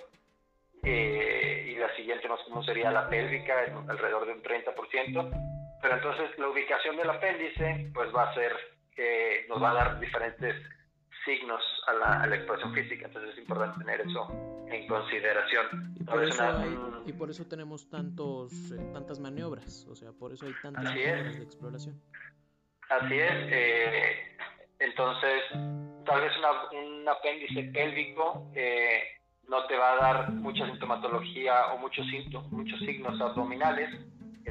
Eh, 0.84 1.72
y 1.72 1.76
la 1.76 1.94
siguiente 1.96 2.30
más 2.30 2.40
común 2.44 2.64
sería 2.64 2.90
la 2.92 3.10
pélvica, 3.10 3.54
alrededor 3.88 4.26
de 4.26 4.34
un 4.34 4.44
30%. 4.44 5.80
Pero 5.82 5.96
entonces 5.96 6.38
la 6.38 6.50
ubicación 6.50 6.98
del 6.98 7.10
apéndice 7.10 7.90
pues 7.94 8.14
va 8.14 8.30
a 8.30 8.34
ser, 8.34 8.54
que 8.96 9.46
nos 9.48 9.62
va 9.62 9.72
a 9.72 9.74
dar 9.74 10.00
diferentes 10.00 10.56
signos 11.26 11.62
a 11.88 11.94
la, 11.94 12.22
a 12.22 12.28
la 12.28 12.36
expresión 12.36 12.74
física, 12.74 13.08
entonces 13.08 13.34
es 13.34 13.40
importante 13.40 13.84
tener 13.84 14.02
eso 14.02 14.28
en 14.68 14.88
consideración. 14.88 15.96
Y 16.00 16.04
por, 16.04 16.24
eso, 16.24 16.44
hay, 16.44 16.80
y 17.06 17.14
por 17.14 17.30
eso 17.30 17.46
tenemos 17.48 17.90
tantos, 17.90 18.72
eh, 18.72 18.92
tantas 18.94 19.20
maniobras, 19.20 19.86
o 19.88 19.96
sea, 19.96 20.12
por 20.12 20.32
eso 20.32 20.46
hay 20.46 20.54
tantas 20.62 20.84
maniobras 20.84 21.38
de 21.38 21.44
exploración. 21.44 22.02
Así 22.90 23.20
es, 23.20 23.32
eh, 23.52 24.38
entonces 24.80 25.44
tal 26.06 26.22
vez 26.22 26.32
una, 26.38 26.82
un 26.82 27.08
apéndice 27.08 27.64
pélvico 27.72 28.52
eh, 28.56 29.04
no 29.48 29.66
te 29.68 29.76
va 29.76 29.94
a 29.94 29.96
dar 29.96 30.32
mucha 30.32 30.66
sintomatología 30.66 31.74
o 31.74 31.78
muchos, 31.78 32.06
muchos 32.52 32.80
signos 32.80 33.20
abdominales, 33.22 33.90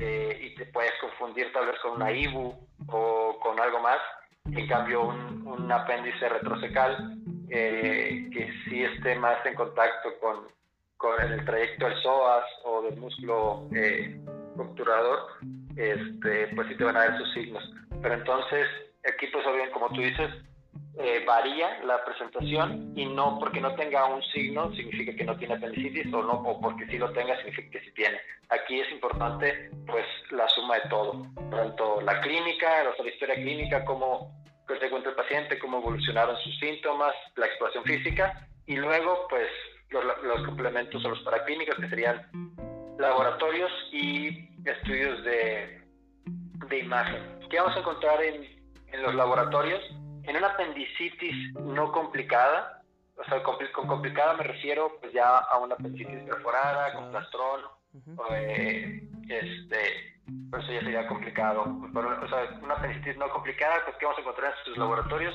eh, 0.01 0.39
y 0.43 0.55
te 0.55 0.67
puedes 0.67 0.93
confundir 1.01 1.53
tal 1.53 1.67
vez 1.67 1.77
con 1.81 1.93
una 1.93 2.13
IBU 2.13 2.55
o 2.89 3.41
con 3.41 3.59
algo 3.59 3.81
más. 3.81 3.99
En 4.47 4.67
cambio, 4.67 5.09
un, 5.09 5.47
un 5.47 5.71
apéndice 5.71 6.29
retrocecal 6.29 7.19
eh, 7.51 8.29
que 8.33 8.53
sí 8.65 8.85
esté 8.85 9.15
más 9.17 9.45
en 9.47 9.55
contacto 9.55 10.11
con, 10.21 10.49
con 10.97 11.21
el 11.21 11.45
trayecto 11.45 11.87
del 11.87 12.03
psoas 12.03 12.45
o 12.65 12.83
del 12.83 12.97
músculo 12.99 13.69
eh, 13.75 14.21
obturador, 14.57 15.21
este, 15.77 16.49
pues 16.55 16.69
sí 16.69 16.77
te 16.77 16.85
van 16.85 16.97
a 16.97 17.05
dar 17.05 17.19
sus 17.19 17.33
signos. 17.33 17.63
Pero 18.03 18.15
entonces, 18.15 18.67
aquí 19.07 19.27
pues 19.33 19.45
bien, 19.55 19.71
como 19.71 19.89
tú 19.89 20.01
dices, 20.01 20.31
eh, 21.01 21.23
varía 21.25 21.79
la 21.85 22.05
presentación 22.05 22.93
y 22.97 23.07
no 23.07 23.39
porque 23.39 23.61
no 23.61 23.73
tenga 23.77 24.07
un 24.07 24.21
signo 24.25 24.75
significa 24.75 25.15
que 25.15 25.25
no 25.25 25.37
tiene 25.37 25.55
apendicitis 25.55 26.13
o 26.13 26.23
no 26.23 26.33
o 26.33 26.61
porque 26.61 26.87
sí 26.87 26.99
lo 26.99 27.13
tenga 27.13 27.37
significa 27.37 27.71
que 27.71 27.85
sí 27.85 27.93
tiene. 27.93 28.19
Aquí 28.49 28.81
es 28.81 28.91
importante 28.91 29.71
pues 29.87 30.05
la 30.31 30.49
suma 30.49 30.75
de 30.75 30.89
todo, 30.89 31.27
tanto 31.51 32.01
la 32.01 32.21
clínica, 32.21 32.83
la 32.83 33.09
historia 33.09 33.37
clínica, 33.37 33.85
cómo 33.85 34.33
se 34.67 34.87
encuentra 34.87 35.11
el 35.11 35.17
paciente, 35.17 35.59
cómo 35.61 35.79
evolucionaron 35.79 36.37
sus 36.39 36.59
síntomas, 36.59 37.15
la 37.37 37.47
exploración 37.47 37.85
física 37.85 38.49
y 38.67 38.77
luego 38.77 39.27
pues 39.31 39.49
los, 39.91 40.43
complementos 40.45 41.05
o 41.05 41.11
los 41.11 41.21
paraclínicos 41.21 41.77
que 41.77 41.89
serían 41.89 42.29
laboratorios 42.99 43.71
y 43.93 44.49
estudios 44.65 45.23
de, 45.25 45.81
de 46.69 46.79
imagen. 46.79 47.23
¿Qué 47.49 47.59
vamos 47.59 47.77
a 47.77 47.81
encontrar 47.81 48.23
en, 48.23 48.45
en 48.93 49.03
los 49.03 49.15
laboratorios? 49.15 49.81
En 50.29 50.37
una 50.37 50.49
apendicitis 50.49 51.55
no 51.55 51.91
complicada, 51.91 52.83
o 53.17 53.25
sea, 53.25 53.43
con, 53.43 53.57
complicada 53.87 54.35
me 54.35 54.45
refiero 54.45 54.99
pues 55.01 55.11
ya 55.15 55.39
a 55.39 55.59
una 55.59 55.75
apendicitis 55.75 56.23
perforada, 56.25 56.93
con 56.93 57.11
plastrón, 57.11 57.63
eh, 58.33 59.09
este, 59.27 60.21
pues 60.51 60.65
eso 60.65 60.73
ya 60.75 60.81
sería 60.81 61.09
complicado. 61.09 61.63
o 61.63 62.29
sea, 62.29 62.59
una 62.63 62.75
apendicitis 62.75 63.17
no 63.17 63.31
complicada, 63.31 63.83
pues 63.87 63.97
¿qué 63.97 64.05
vamos 64.05 64.19
a 64.19 64.21
encontrar 64.21 64.53
en 64.53 64.65
sus 64.67 64.77
laboratorios? 64.77 65.35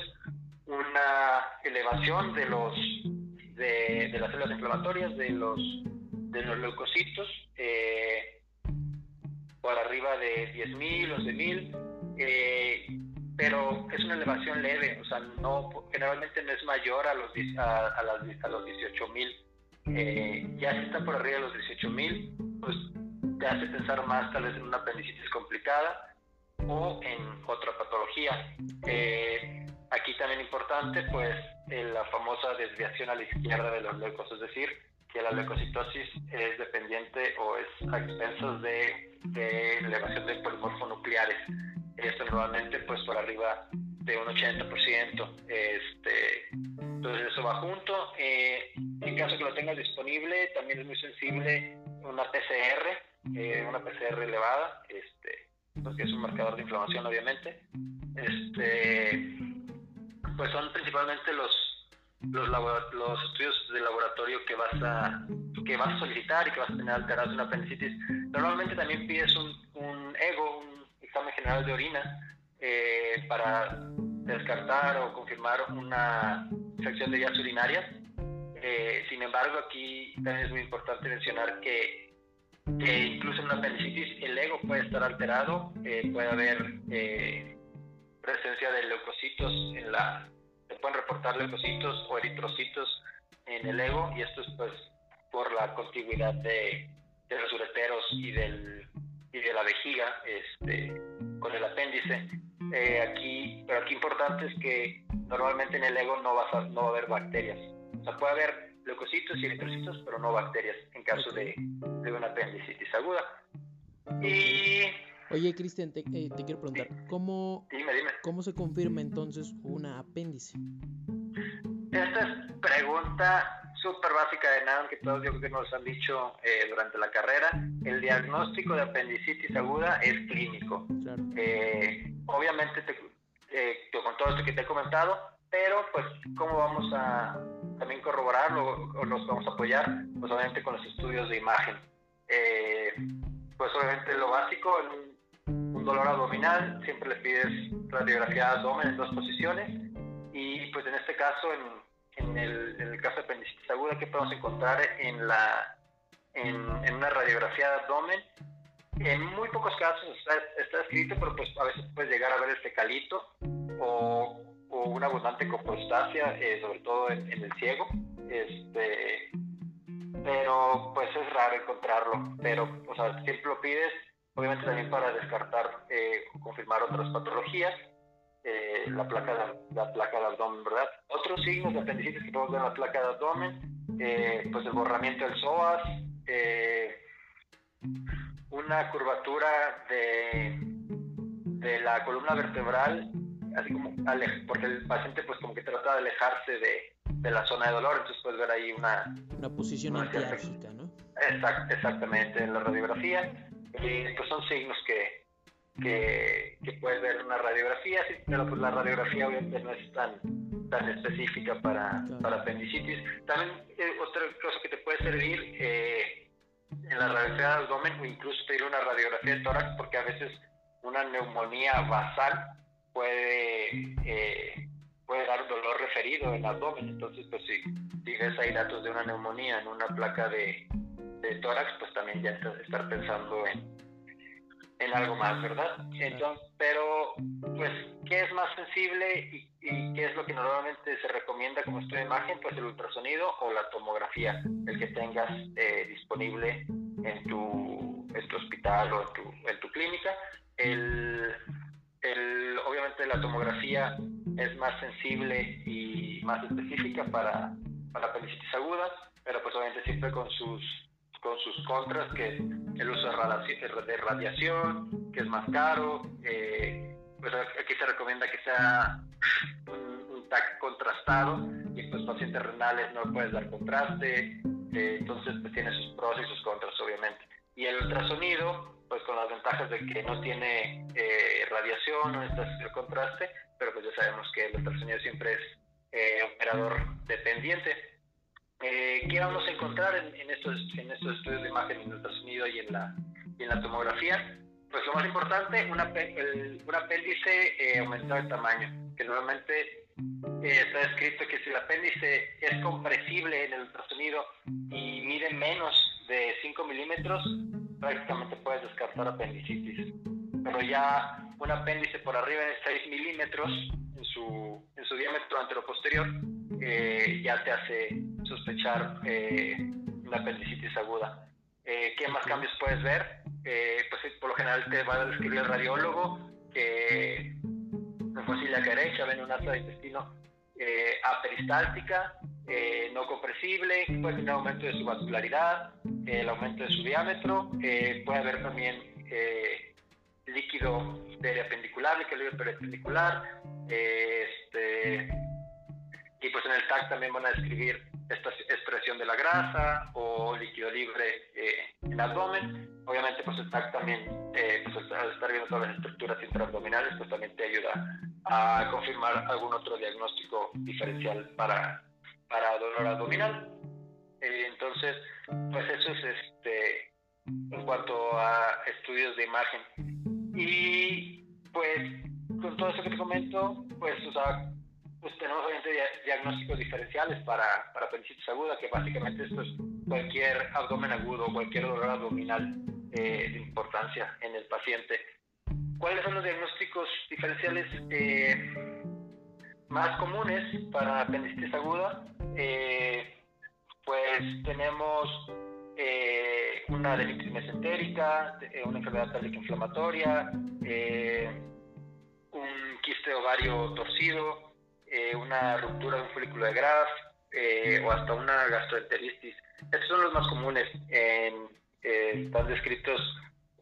Una 0.66 1.44
elevación 1.64 2.32
de 2.32 2.46
los 2.46 2.74
de, 3.56 4.10
de 4.12 4.18
las 4.20 4.30
células 4.30 4.52
inflamatorias, 4.52 5.16
de 5.16 5.30
los 5.30 5.58
de 6.34 6.42
los 6.42 6.58
leucocitos, 6.58 7.28
eh, 7.56 8.42
por 9.60 9.76
arriba 9.76 10.16
de 10.18 10.54
10.000, 10.54 11.16
11.000, 11.16 12.16
eh, 12.18 12.86
pero 13.36 13.86
es 13.92 14.04
una 14.04 14.14
elevación 14.14 14.62
leve, 14.62 14.98
o 15.00 15.04
sea, 15.04 15.18
no, 15.40 15.70
generalmente 15.92 16.42
no 16.42 16.52
es 16.52 16.64
mayor 16.64 17.06
a 17.06 17.14
los, 17.14 17.30
a, 17.58 17.88
a, 17.88 18.02
las, 18.02 18.44
a 18.44 18.48
los 18.48 18.64
18 18.64 19.08
mil. 19.08 19.28
Eh, 19.86 20.46
ya 20.58 20.72
si 20.72 20.86
está 20.86 21.04
por 21.04 21.16
arriba 21.16 21.36
de 21.36 21.42
los 21.42 21.52
18 21.54 21.90
mil, 21.90 22.34
pues 22.60 22.76
te 23.38 23.46
hace 23.46 23.66
pensar 23.66 24.06
más 24.06 24.32
tal 24.32 24.44
vez 24.44 24.56
en 24.56 24.62
una 24.62 24.78
apendicitis 24.78 25.28
complicada 25.30 26.14
o 26.66 27.00
en 27.02 27.42
otra 27.46 27.76
patología. 27.76 28.54
Eh, 28.86 29.66
aquí 29.90 30.16
también 30.16 30.40
importante, 30.40 31.02
pues, 31.10 31.34
la 31.68 32.04
famosa 32.06 32.54
desviación 32.54 33.10
a 33.10 33.14
la 33.14 33.22
izquierda 33.22 33.70
de 33.70 33.80
los 33.80 33.98
leucos, 33.98 34.30
es 34.32 34.40
decir, 34.40 34.68
que 35.12 35.22
la 35.22 35.32
leucocitosis 35.32 36.08
es 36.32 36.58
dependiente 36.58 37.34
o 37.38 37.56
es 37.56 37.92
a 37.92 37.98
expensas 37.98 38.62
de, 38.62 39.18
de 39.24 39.78
elevación 39.78 40.26
de 40.26 40.34
polimorfonucleares. 40.36 41.36
Esto 41.96 42.24
normalmente 42.24 42.78
pues 42.80 43.00
por 43.02 43.16
arriba 43.16 43.68
de 43.72 44.16
un 44.16 44.26
80%. 44.26 45.48
Este, 45.48 46.48
entonces 46.52 47.28
eso 47.32 47.42
va 47.42 47.60
junto. 47.60 48.12
Eh, 48.18 48.72
en 48.76 49.16
caso 49.16 49.36
que 49.38 49.44
lo 49.44 49.54
tengas 49.54 49.76
disponible, 49.76 50.50
también 50.54 50.80
es 50.80 50.86
muy 50.86 50.96
sensible 50.96 51.76
una 52.02 52.24
PCR, 52.30 53.36
eh, 53.36 53.64
una 53.66 53.78
PCR 53.80 54.22
elevada, 54.22 54.82
este, 54.88 55.48
pues 55.82 55.96
que 55.96 56.02
es 56.02 56.12
un 56.12 56.20
marcador 56.20 56.56
de 56.56 56.62
inflamación 56.62 57.06
obviamente. 57.06 57.60
Este, 58.16 59.36
pues 60.36 60.50
son 60.52 60.72
principalmente 60.72 61.32
los 61.32 61.50
los, 62.30 62.48
los 62.48 63.24
estudios 63.24 63.68
de 63.72 63.80
laboratorio 63.80 64.44
que 64.46 64.54
vas 64.54 64.82
a 64.82 65.26
que 65.66 65.76
vas 65.76 65.88
a 65.88 65.98
solicitar 65.98 66.46
y 66.46 66.50
que 66.50 66.60
vas 66.60 66.70
a 66.70 66.76
tener 66.76 66.90
alterados 66.94 67.32
una 67.32 67.44
apendicitis. 67.44 67.96
Normalmente 68.30 68.74
también 68.74 69.06
pides 69.06 69.34
un, 69.36 69.50
un 69.74 70.14
ego, 70.16 70.58
un 70.58 70.83
examen 71.14 71.34
general 71.34 71.64
de 71.64 71.72
orina, 71.72 72.36
eh, 72.58 73.24
para 73.28 73.78
descartar 74.26 74.98
o 74.98 75.12
confirmar 75.12 75.60
una 75.70 76.48
infección 76.78 77.12
de 77.12 77.18
vías 77.18 77.38
urinarias. 77.38 77.84
Eh, 78.56 79.04
sin 79.08 79.22
embargo, 79.22 79.58
aquí 79.64 80.12
también 80.16 80.46
es 80.46 80.50
muy 80.50 80.60
importante 80.62 81.08
mencionar 81.08 81.60
que, 81.60 82.12
incluso 82.66 83.40
en 83.40 83.44
una 83.44 83.58
apendicitis 83.58 84.22
el 84.24 84.36
ego 84.36 84.58
puede 84.66 84.82
estar 84.82 85.04
alterado, 85.04 85.72
eh, 85.84 86.10
puede 86.12 86.28
haber 86.28 86.58
presencia 88.20 88.72
de 88.72 88.82
leucocitos 88.88 89.52
en 89.76 89.92
la 89.92 90.28
se 90.66 90.74
pueden 90.76 90.96
reportar 90.96 91.36
leucocitos 91.36 92.06
o 92.08 92.18
eritrocitos 92.18 93.02
en 93.46 93.68
el 93.68 93.78
ego 93.78 94.10
y 94.16 94.22
esto 94.22 94.40
es 94.40 94.48
pues 94.56 94.72
por 95.30 95.52
la 95.52 95.74
contigüidad 95.74 96.32
de, 96.34 96.88
los 97.28 97.52
ureteros 97.52 98.04
y 98.12 98.32
del 98.32 98.88
y 99.34 99.40
de 99.40 99.52
la 99.52 99.64
vejiga 99.64 100.06
este 100.24 100.94
con 101.40 101.52
el 101.52 101.64
apéndice. 101.64 102.30
Eh, 102.72 103.00
aquí 103.00 103.64
pero 103.66 103.80
aquí 103.80 103.94
importante 103.94 104.46
es 104.46 104.54
que 104.60 105.04
normalmente 105.26 105.76
en 105.76 105.84
el 105.84 105.96
ego 105.96 106.20
no 106.22 106.34
vas 106.36 106.54
a, 106.54 106.60
no 106.68 106.82
va 106.82 106.86
a 106.86 106.90
haber 106.90 107.06
bacterias. 107.08 107.58
O 108.00 108.04
sea 108.04 108.16
puede 108.16 108.32
haber 108.32 108.74
leucocitos 108.86 109.36
y 109.38 109.46
eritrocitos 109.46 110.02
pero 110.04 110.18
no 110.20 110.32
bacterias 110.32 110.76
en 110.94 111.02
caso 111.02 111.32
de, 111.32 111.54
de 111.56 112.12
una 112.12 112.28
apendicitis 112.28 112.94
aguda. 112.94 113.22
Y 114.22 114.84
Oye, 115.30 115.52
Cristian, 115.54 115.90
te, 115.90 116.00
eh, 116.00 116.28
quiero 116.36 116.60
preguntar, 116.60 116.88
¿cómo, 117.08 117.66
¿cómo 118.22 118.42
se 118.42 118.54
confirma 118.54 119.00
entonces 119.00 119.52
una 119.64 119.98
apéndice? 119.98 120.56
Esta 121.94 122.20
es 122.22 122.52
pregunta 122.60 123.62
súper 123.76 124.12
básica 124.12 124.50
de 124.50 124.64
nada 124.64 124.88
que 124.88 124.96
todos 124.96 125.22
yo 125.22 125.30
creo 125.30 125.42
que 125.42 125.48
nos 125.48 125.72
han 125.72 125.84
dicho 125.84 126.34
eh, 126.42 126.66
durante 126.68 126.98
la 126.98 127.08
carrera. 127.08 127.50
El 127.84 128.00
diagnóstico 128.00 128.74
de 128.74 128.82
apendicitis 128.82 129.54
aguda 129.54 130.00
es 130.02 130.14
clínico. 130.26 130.84
Eh, 131.36 132.12
obviamente 132.26 132.82
con 134.02 134.16
todo 134.16 134.30
esto 134.30 134.44
que 134.44 134.52
te 134.52 134.62
he 134.62 134.66
comentado, 134.66 135.16
pero 135.50 135.86
pues 135.92 136.04
cómo 136.36 136.58
vamos 136.58 136.92
a 136.92 137.38
también 137.78 138.00
corroborarlo 138.00 138.90
o 139.00 139.06
nos 139.06 139.24
vamos 139.28 139.46
a 139.46 139.50
apoyar, 139.50 139.86
pues 140.18 140.32
obviamente 140.32 140.64
con 140.64 140.74
los 140.74 140.84
estudios 140.86 141.28
de 141.28 141.38
imagen. 141.38 141.76
pues 143.56 143.72
obviamente 143.76 144.18
lo 144.18 144.30
básico, 144.30 144.78
en 145.46 145.84
dolor 145.84 146.08
abdominal, 146.08 146.80
siempre 146.84 147.10
le 147.10 147.16
pides 147.16 147.70
radiografía 147.88 148.46
de 148.46 148.58
abdomen 148.58 148.88
en 148.88 148.96
dos 148.96 149.14
posiciones 149.14 149.93
y 150.34 150.66
pues 150.72 150.84
en 150.86 150.96
este 150.96 151.14
caso, 151.14 151.48
en, 152.16 152.36
el, 152.36 153.00
caso 153.00 153.16
de 153.16 153.22
apendicitis 153.22 153.70
aguda, 153.70 153.96
¿qué 153.98 154.08
podemos 154.08 154.32
encontrar 154.32 154.82
en, 154.98 155.28
la, 155.28 155.78
en, 156.34 156.56
una 156.92 157.08
radiografía 157.08 157.70
de 157.70 157.74
abdomen? 157.76 158.20
En 158.98 159.22
muy 159.22 159.48
pocos 159.50 159.74
casos 159.76 160.04
está, 160.56 160.80
escrito, 160.80 161.14
pero 161.20 161.36
pues 161.36 161.48
a 161.56 161.64
veces 161.64 161.84
puedes 161.94 162.10
llegar 162.10 162.32
a 162.32 162.40
ver 162.40 162.50
este 162.50 162.72
calito 162.72 163.22
o, 163.78 164.40
o 164.70 164.82
una 164.86 165.06
abundante 165.06 165.46
coprostasia, 165.46 166.36
eh, 166.40 166.60
sobre 166.60 166.80
todo 166.80 167.10
en, 167.10 167.30
el 167.30 167.52
ciego. 167.54 167.86
Este, 168.28 169.30
pero 170.24 170.90
pues 170.94 171.10
es 171.14 171.32
raro 171.32 171.54
encontrarlo, 171.54 172.36
pero 172.42 172.82
o 172.88 172.94
sea, 172.96 173.22
siempre 173.22 173.44
lo 173.46 173.60
pides 173.60 173.92
obviamente 174.34 174.66
también 174.66 174.90
para 174.90 175.12
descartar 175.12 175.86
eh, 175.90 176.24
confirmar 176.42 176.82
otras 176.82 177.08
patologías, 177.10 177.72
eh, 178.44 178.84
la, 178.88 179.08
placa 179.08 179.32
de, 179.32 179.74
la 179.74 179.92
placa 179.92 180.16
del 180.16 180.26
abdomen, 180.26 180.64
¿verdad? 180.64 180.88
Otros 181.08 181.42
signos 181.42 181.72
de 181.72 181.80
apendicitis 181.80 182.22
que 182.22 182.30
podemos 182.30 182.52
ver 182.52 182.60
en 182.60 182.68
la 182.68 182.74
placa 182.74 183.00
de 183.00 183.06
abdomen, 183.06 183.60
eh, 183.98 184.48
pues 184.52 184.66
el 184.66 184.72
borramiento 184.72 185.24
del 185.24 185.34
psoas, 185.40 185.82
una 188.50 188.90
curvatura 188.90 189.48
de, 189.88 190.58
de 190.60 191.80
la 191.80 192.04
columna 192.04 192.34
vertebral, 192.34 193.10
así 193.56 193.72
como 193.72 193.94
porque 194.46 194.66
el 194.66 194.86
paciente 194.86 195.22
pues 195.24 195.38
como 195.40 195.54
que 195.54 195.62
trata 195.62 195.92
de 195.94 195.98
alejarse 195.98 196.52
de, 196.52 196.96
de 197.06 197.30
la 197.30 197.44
zona 197.46 197.66
de 197.66 197.72
dolor, 197.72 197.96
entonces 197.96 198.22
puedes 198.22 198.38
ver 198.38 198.50
ahí 198.50 198.72
una... 198.72 199.04
Una 199.38 199.48
posición 199.48 199.96
antiálgica, 199.96 200.70
¿no? 200.70 200.90
Exact, 201.30 201.72
exactamente, 201.72 202.42
en 202.42 202.52
la 202.52 202.60
radiografía 202.60 203.32
pues 204.16 204.28
son 204.28 204.42
signos 204.48 204.76
que, 204.86 205.23
que, 205.82 206.58
puedes 206.80 207.02
ver 207.02 207.24
una 207.24 207.38
radiografía, 207.38 208.00
pero 208.26 208.46
pues 208.46 208.60
la 208.60 208.70
radiografía 208.70 209.28
obviamente 209.28 209.60
no 209.60 209.70
es 209.70 209.92
tan, 209.92 210.20
tan 210.70 210.88
específica 210.88 211.60
para, 211.60 212.04
para 212.22 212.36
apendicitis. 212.36 212.98
También 213.26 213.50
eh, 213.78 213.92
otra 214.00 214.22
cosa 214.40 214.58
que 214.62 214.68
te 214.68 214.78
puede 214.78 214.98
servir 214.98 215.40
eh, 215.58 216.28
en 216.70 216.98
la 216.98 217.08
radiografía 217.08 217.48
de 217.48 217.54
abdomen 217.54 218.00
o 218.00 218.04
incluso 218.04 218.46
pedir 218.46 218.64
una 218.64 218.80
radiografía 218.80 219.36
de 219.36 219.40
tórax 219.42 219.76
porque 219.76 219.96
a 219.96 220.04
veces 220.04 220.32
una 220.82 221.04
neumonía 221.04 221.80
basal 221.88 222.46
puede, 222.92 223.96
eh, 224.04 224.68
puede 225.06 225.26
dar 225.26 225.42
un 225.42 225.48
dolor 225.48 225.80
referido 225.80 226.28
en 226.28 226.34
el 226.36 226.44
abdomen. 226.44 226.88
Entonces, 226.90 227.26
pues 227.30 227.42
si, 227.46 227.62
si 228.04 228.16
ves 228.16 228.38
ahí 228.38 228.52
datos 228.52 228.84
de 228.84 228.90
una 228.90 229.04
neumonía 229.04 229.60
en 229.60 229.68
una 229.68 229.86
placa 229.88 230.28
de, 230.28 230.66
de 231.20 231.34
tórax, 231.36 231.72
pues 231.78 231.92
también 231.94 232.22
ya 232.22 232.30
estar 232.30 232.88
pensando 232.88 233.46
en, 233.46 233.74
en 234.84 234.94
algo 234.94 235.16
más, 235.16 235.40
¿verdad? 235.40 235.76
Entonces, 235.94 236.48
pero, 236.58 237.14
pues, 237.56 237.70
¿qué 238.06 238.20
es 238.20 238.32
más 238.32 238.54
sensible 238.54 239.30
y, 239.32 239.50
qué 239.94 240.06
es 240.06 240.16
lo 240.16 240.26
que 240.26 240.34
normalmente 240.34 241.00
se 241.00 241.08
recomienda 241.08 241.62
como 241.62 241.78
estudio 241.78 242.00
de 242.00 242.06
imagen? 242.06 242.38
Pues 242.40 242.56
el 242.56 242.64
ultrasonido 242.64 243.34
o 243.40 243.52
la 243.52 243.68
tomografía, 243.70 244.42
el 244.66 244.78
que 244.78 244.88
tengas 244.88 245.30
eh, 245.56 245.86
disponible 245.88 246.66
en 247.04 247.24
tu, 247.28 248.06
en 248.14 248.28
tu 248.28 248.36
hospital 248.36 248.92
o 248.92 249.02
en 249.02 249.12
tu, 249.14 249.48
en 249.48 249.60
tu 249.60 249.68
clínica. 249.70 250.10
El, 250.56 251.34
el, 252.02 252.58
obviamente 252.66 253.06
la 253.06 253.20
tomografía 253.20 253.96
es 254.38 254.56
más 254.56 254.78
sensible 254.80 255.62
y 255.64 256.20
más 256.24 256.44
específica 256.44 257.04
para, 257.04 257.54
para 257.92 258.06
apendicitis 258.06 258.54
aguda, 258.54 258.92
pero 259.24 259.42
pues 259.42 259.54
obviamente 259.54 259.84
siempre 259.84 260.10
con 260.10 260.28
sus 260.30 260.62
con 261.24 261.38
sus 261.38 261.66
contras, 261.66 262.12
que 262.12 262.36
el 262.36 262.90
uso 262.90 263.08
de 263.08 263.96
radiación, 263.96 265.10
que 265.12 265.20
es 265.20 265.26
más 265.26 265.48
caro. 265.50 266.02
Eh, 266.22 266.94
pues 267.18 267.32
aquí 267.34 267.74
se 267.78 267.86
recomienda 267.86 268.30
que 268.30 268.38
sea 268.44 269.00
un, 269.66 270.28
TAC 270.28 270.58
contrastado 270.58 271.46
y 271.74 271.82
pues 271.90 272.02
pacientes 272.04 272.42
renales 272.42 272.92
no 272.94 273.12
puedes 273.12 273.32
dar 273.32 273.48
contraste, 273.50 274.40
eh, 274.72 274.96
entonces 275.00 275.34
pues 275.40 275.52
tiene 275.52 275.70
sus 275.72 275.94
pros 275.96 276.16
y 276.20 276.28
sus 276.28 276.42
contras 276.42 276.78
obviamente. 276.80 277.24
Y 277.56 277.66
el 277.66 277.82
ultrasonido, 277.82 278.84
pues 278.88 279.02
con 279.02 279.16
las 279.16 279.28
ventajas 279.28 279.70
de 279.70 279.78
que 279.86 280.02
no 280.02 280.20
tiene 280.20 280.86
eh, 280.94 281.46
radiación, 281.50 282.12
no 282.12 282.20
necesitas 282.20 282.72
contraste, 282.72 283.30
pero 283.58 283.72
pues 283.72 283.84
ya 283.86 284.02
sabemos 284.02 284.30
que 284.34 284.46
el 284.46 284.56
ultrasonido 284.56 284.98
siempre 285.00 285.32
es 285.32 285.40
operador 286.34 286.74
dependiente. 287.06 287.93
Eh, 288.66 289.06
¿Qué 289.10 289.20
vamos 289.20 289.46
a 289.46 289.50
encontrar 289.50 289.94
en, 289.94 290.30
estos, 290.30 290.56
en 290.78 290.90
estos 290.90 291.18
estudios 291.18 291.42
de 291.42 291.48
imagen 291.50 291.82
en 291.82 291.92
ultrasonido 291.92 292.46
y 292.46 292.60
en 292.60 292.72
la, 292.72 292.94
y 293.38 293.42
en 293.42 293.48
la 293.50 293.60
tomografía? 293.60 294.38
Pues 294.70 294.86
lo 294.86 294.94
más 294.94 295.04
importante, 295.04 295.70
un 295.70 295.80
apéndice 295.80 297.56
eh, 297.58 297.78
aumentado 297.80 298.22
de 298.22 298.28
tamaño, 298.30 298.94
que 298.96 299.04
normalmente 299.04 299.84
eh, 300.42 300.62
está 300.66 300.80
escrito 300.80 301.24
que 301.28 301.38
si 301.40 301.50
el 301.50 301.56
apéndice 301.56 302.38
es 302.40 302.62
compresible 302.62 303.44
en 303.44 303.52
el 303.52 303.60
ultrasonido 303.60 304.24
y 304.46 305.02
mide 305.02 305.28
menos 305.34 305.74
de 306.08 306.34
5 306.40 306.64
milímetros, 306.64 307.22
prácticamente 307.80 308.36
puedes 308.36 308.62
descartar 308.62 309.08
apendicitis. 309.08 309.92
Pero 310.44 310.60
ya 310.60 311.18
un 311.38 311.50
apéndice 311.50 311.98
por 312.00 312.16
arriba 312.16 312.42
de 312.42 312.54
6 312.64 312.90
milímetros 312.90 313.50
en 313.96 314.04
su, 314.04 314.64
en 314.76 314.84
su 314.84 314.96
diámetro 314.96 315.40
anteroposterior 315.40 316.06
eh, 316.60 317.20
ya 317.24 317.42
te 317.42 317.50
hace 317.50 318.02
sospechar 318.24 319.00
eh, 319.04 319.56
una 320.06 320.18
apendicitis 320.18 320.76
aguda. 320.76 321.26
Eh, 321.64 321.94
¿Qué 321.98 322.06
más 322.08 322.24
cambios 322.26 322.52
puedes 322.60 322.82
ver? 322.82 323.22
Eh, 323.44 323.78
pues 323.90 324.12
por 324.20 324.30
lo 324.30 324.36
general 324.36 324.64
te 324.70 324.82
va 324.84 324.94
a 324.94 325.06
describir 325.06 325.40
el 325.40 325.46
radiólogo 325.46 326.30
que 326.52 327.16
en 327.16 328.24
fosilia 328.26 328.60
derecha 328.60 329.04
ven 329.06 329.22
un 329.22 329.32
asa 329.32 329.50
de 329.50 329.58
intestino 329.58 330.14
aperistáltica, 331.02 332.14
eh, 332.46 332.90
no 332.92 333.06
compresible, 333.06 333.86
puede 334.02 334.16
tener 334.16 334.30
aumento 334.30 334.66
de 334.66 334.72
su 334.72 334.84
vascularidad, 334.84 335.70
el 336.06 336.28
aumento 336.28 336.64
de 336.64 336.70
su 336.70 336.82
diámetro, 336.82 337.50
eh, 337.62 338.02
puede 338.04 338.18
haber 338.18 338.42
también 338.42 338.76
eh, 339.10 339.73
líquido 340.26 341.04
periapendicular, 341.20 341.98
líquido 341.98 342.36
periapendicular, 342.36 343.40
este, 343.68 345.08
y 346.20 346.28
pues 346.30 346.44
en 346.46 346.52
el 346.52 346.68
TAC 346.68 346.88
también 346.88 347.12
van 347.12 347.26
a 347.26 347.30
describir 347.30 347.82
esta 348.08 348.30
expresión 348.30 348.98
de 348.98 349.06
la 349.06 349.16
grasa 349.16 349.90
o 349.94 350.36
líquido 350.36 350.70
libre 350.70 351.04
en 351.82 351.92
el 351.92 352.00
abdomen. 352.00 352.68
Obviamente 352.86 353.22
pues 353.22 353.38
el 353.38 353.50
TAC 353.50 353.72
también, 353.72 354.06
pues 354.72 354.92
al 354.92 355.12
estar 355.12 355.30
viendo 355.30 355.48
todas 355.48 355.68
las 355.68 355.76
estructuras 355.76 356.22
intraabdominales, 356.22 356.94
pues 356.98 357.08
también 357.08 357.34
te 357.36 357.44
ayuda 357.44 357.72
a 358.26 358.68
confirmar 358.70 359.24
algún 359.28 359.52
otro 359.52 359.76
diagnóstico 359.76 360.50
diferencial 360.54 361.28
para 361.36 361.82
para 362.34 362.58
dolor 362.58 362.86
abdominal. 362.86 363.48
Eh, 364.20 364.46
entonces, 364.50 364.96
pues 365.52 365.68
eso 365.68 365.92
es 365.92 366.04
este 366.04 366.92
en 367.26 367.64
cuanto 367.64 368.18
a 368.18 368.58
estudios 368.66 369.16
de 369.16 369.24
imagen. 369.24 369.60
Y 370.34 371.24
pues 371.52 372.04
con 372.40 372.56
todo 372.56 372.70
eso 372.70 372.82
que 372.82 372.90
te 372.90 372.96
comento, 372.96 373.64
pues, 373.78 373.94
o 374.06 374.12
sea, 374.12 374.50
pues 375.00 375.16
tenemos 375.18 375.44
obviamente 375.44 375.70
diagnósticos 376.04 376.58
diferenciales 376.58 377.22
para, 377.24 377.44
para 377.72 377.86
apendicitis 377.86 378.28
aguda, 378.28 378.58
que 378.58 378.68
básicamente 378.68 379.24
esto 379.24 379.42
es 379.42 379.48
cualquier 379.86 380.48
abdomen 380.54 380.92
agudo, 380.92 381.26
cualquier 381.32 381.64
dolor 381.64 381.90
abdominal 381.90 382.54
eh, 382.92 383.28
de 383.32 383.38
importancia 383.38 384.16
en 384.22 384.34
el 384.34 384.44
paciente. 384.46 384.98
¿Cuáles 385.78 386.02
son 386.04 386.14
los 386.14 386.24
diagnósticos 386.24 386.88
diferenciales? 387.10 387.66
Eh, 387.90 388.82
más 389.68 389.98
comunes 389.98 390.44
para 390.70 391.00
apendicitis 391.02 391.52
aguda, 391.52 392.04
eh, 392.36 393.22
pues 393.84 394.42
tenemos 394.44 395.08
eh, 395.76 396.62
una 396.68 396.94
adenitis 396.94 397.32
mesentérica, 397.32 398.38
eh, 398.40 398.62
una 398.64 398.78
enfermedad 398.78 399.12
pélvica 399.12 399.38
inflamatoria, 399.38 400.30
un 402.32 402.48
quiste 402.82 403.14
ovario 403.14 403.72
torcido, 403.74 404.52
una 405.16 405.56
ruptura 405.58 405.96
de 405.96 406.02
un 406.04 406.10
folículo 406.10 406.46
de 406.46 406.54
Graf 406.54 406.88
o 407.84 407.90
hasta 407.90 408.12
una 408.14 408.46
gastroenteritis. 408.46 409.34
Estos 409.72 409.88
son 409.88 410.02
los 410.02 410.14
más 410.14 410.28
comunes, 410.28 410.68
en, 410.88 411.48
están 411.82 412.46
descritos 412.46 413.00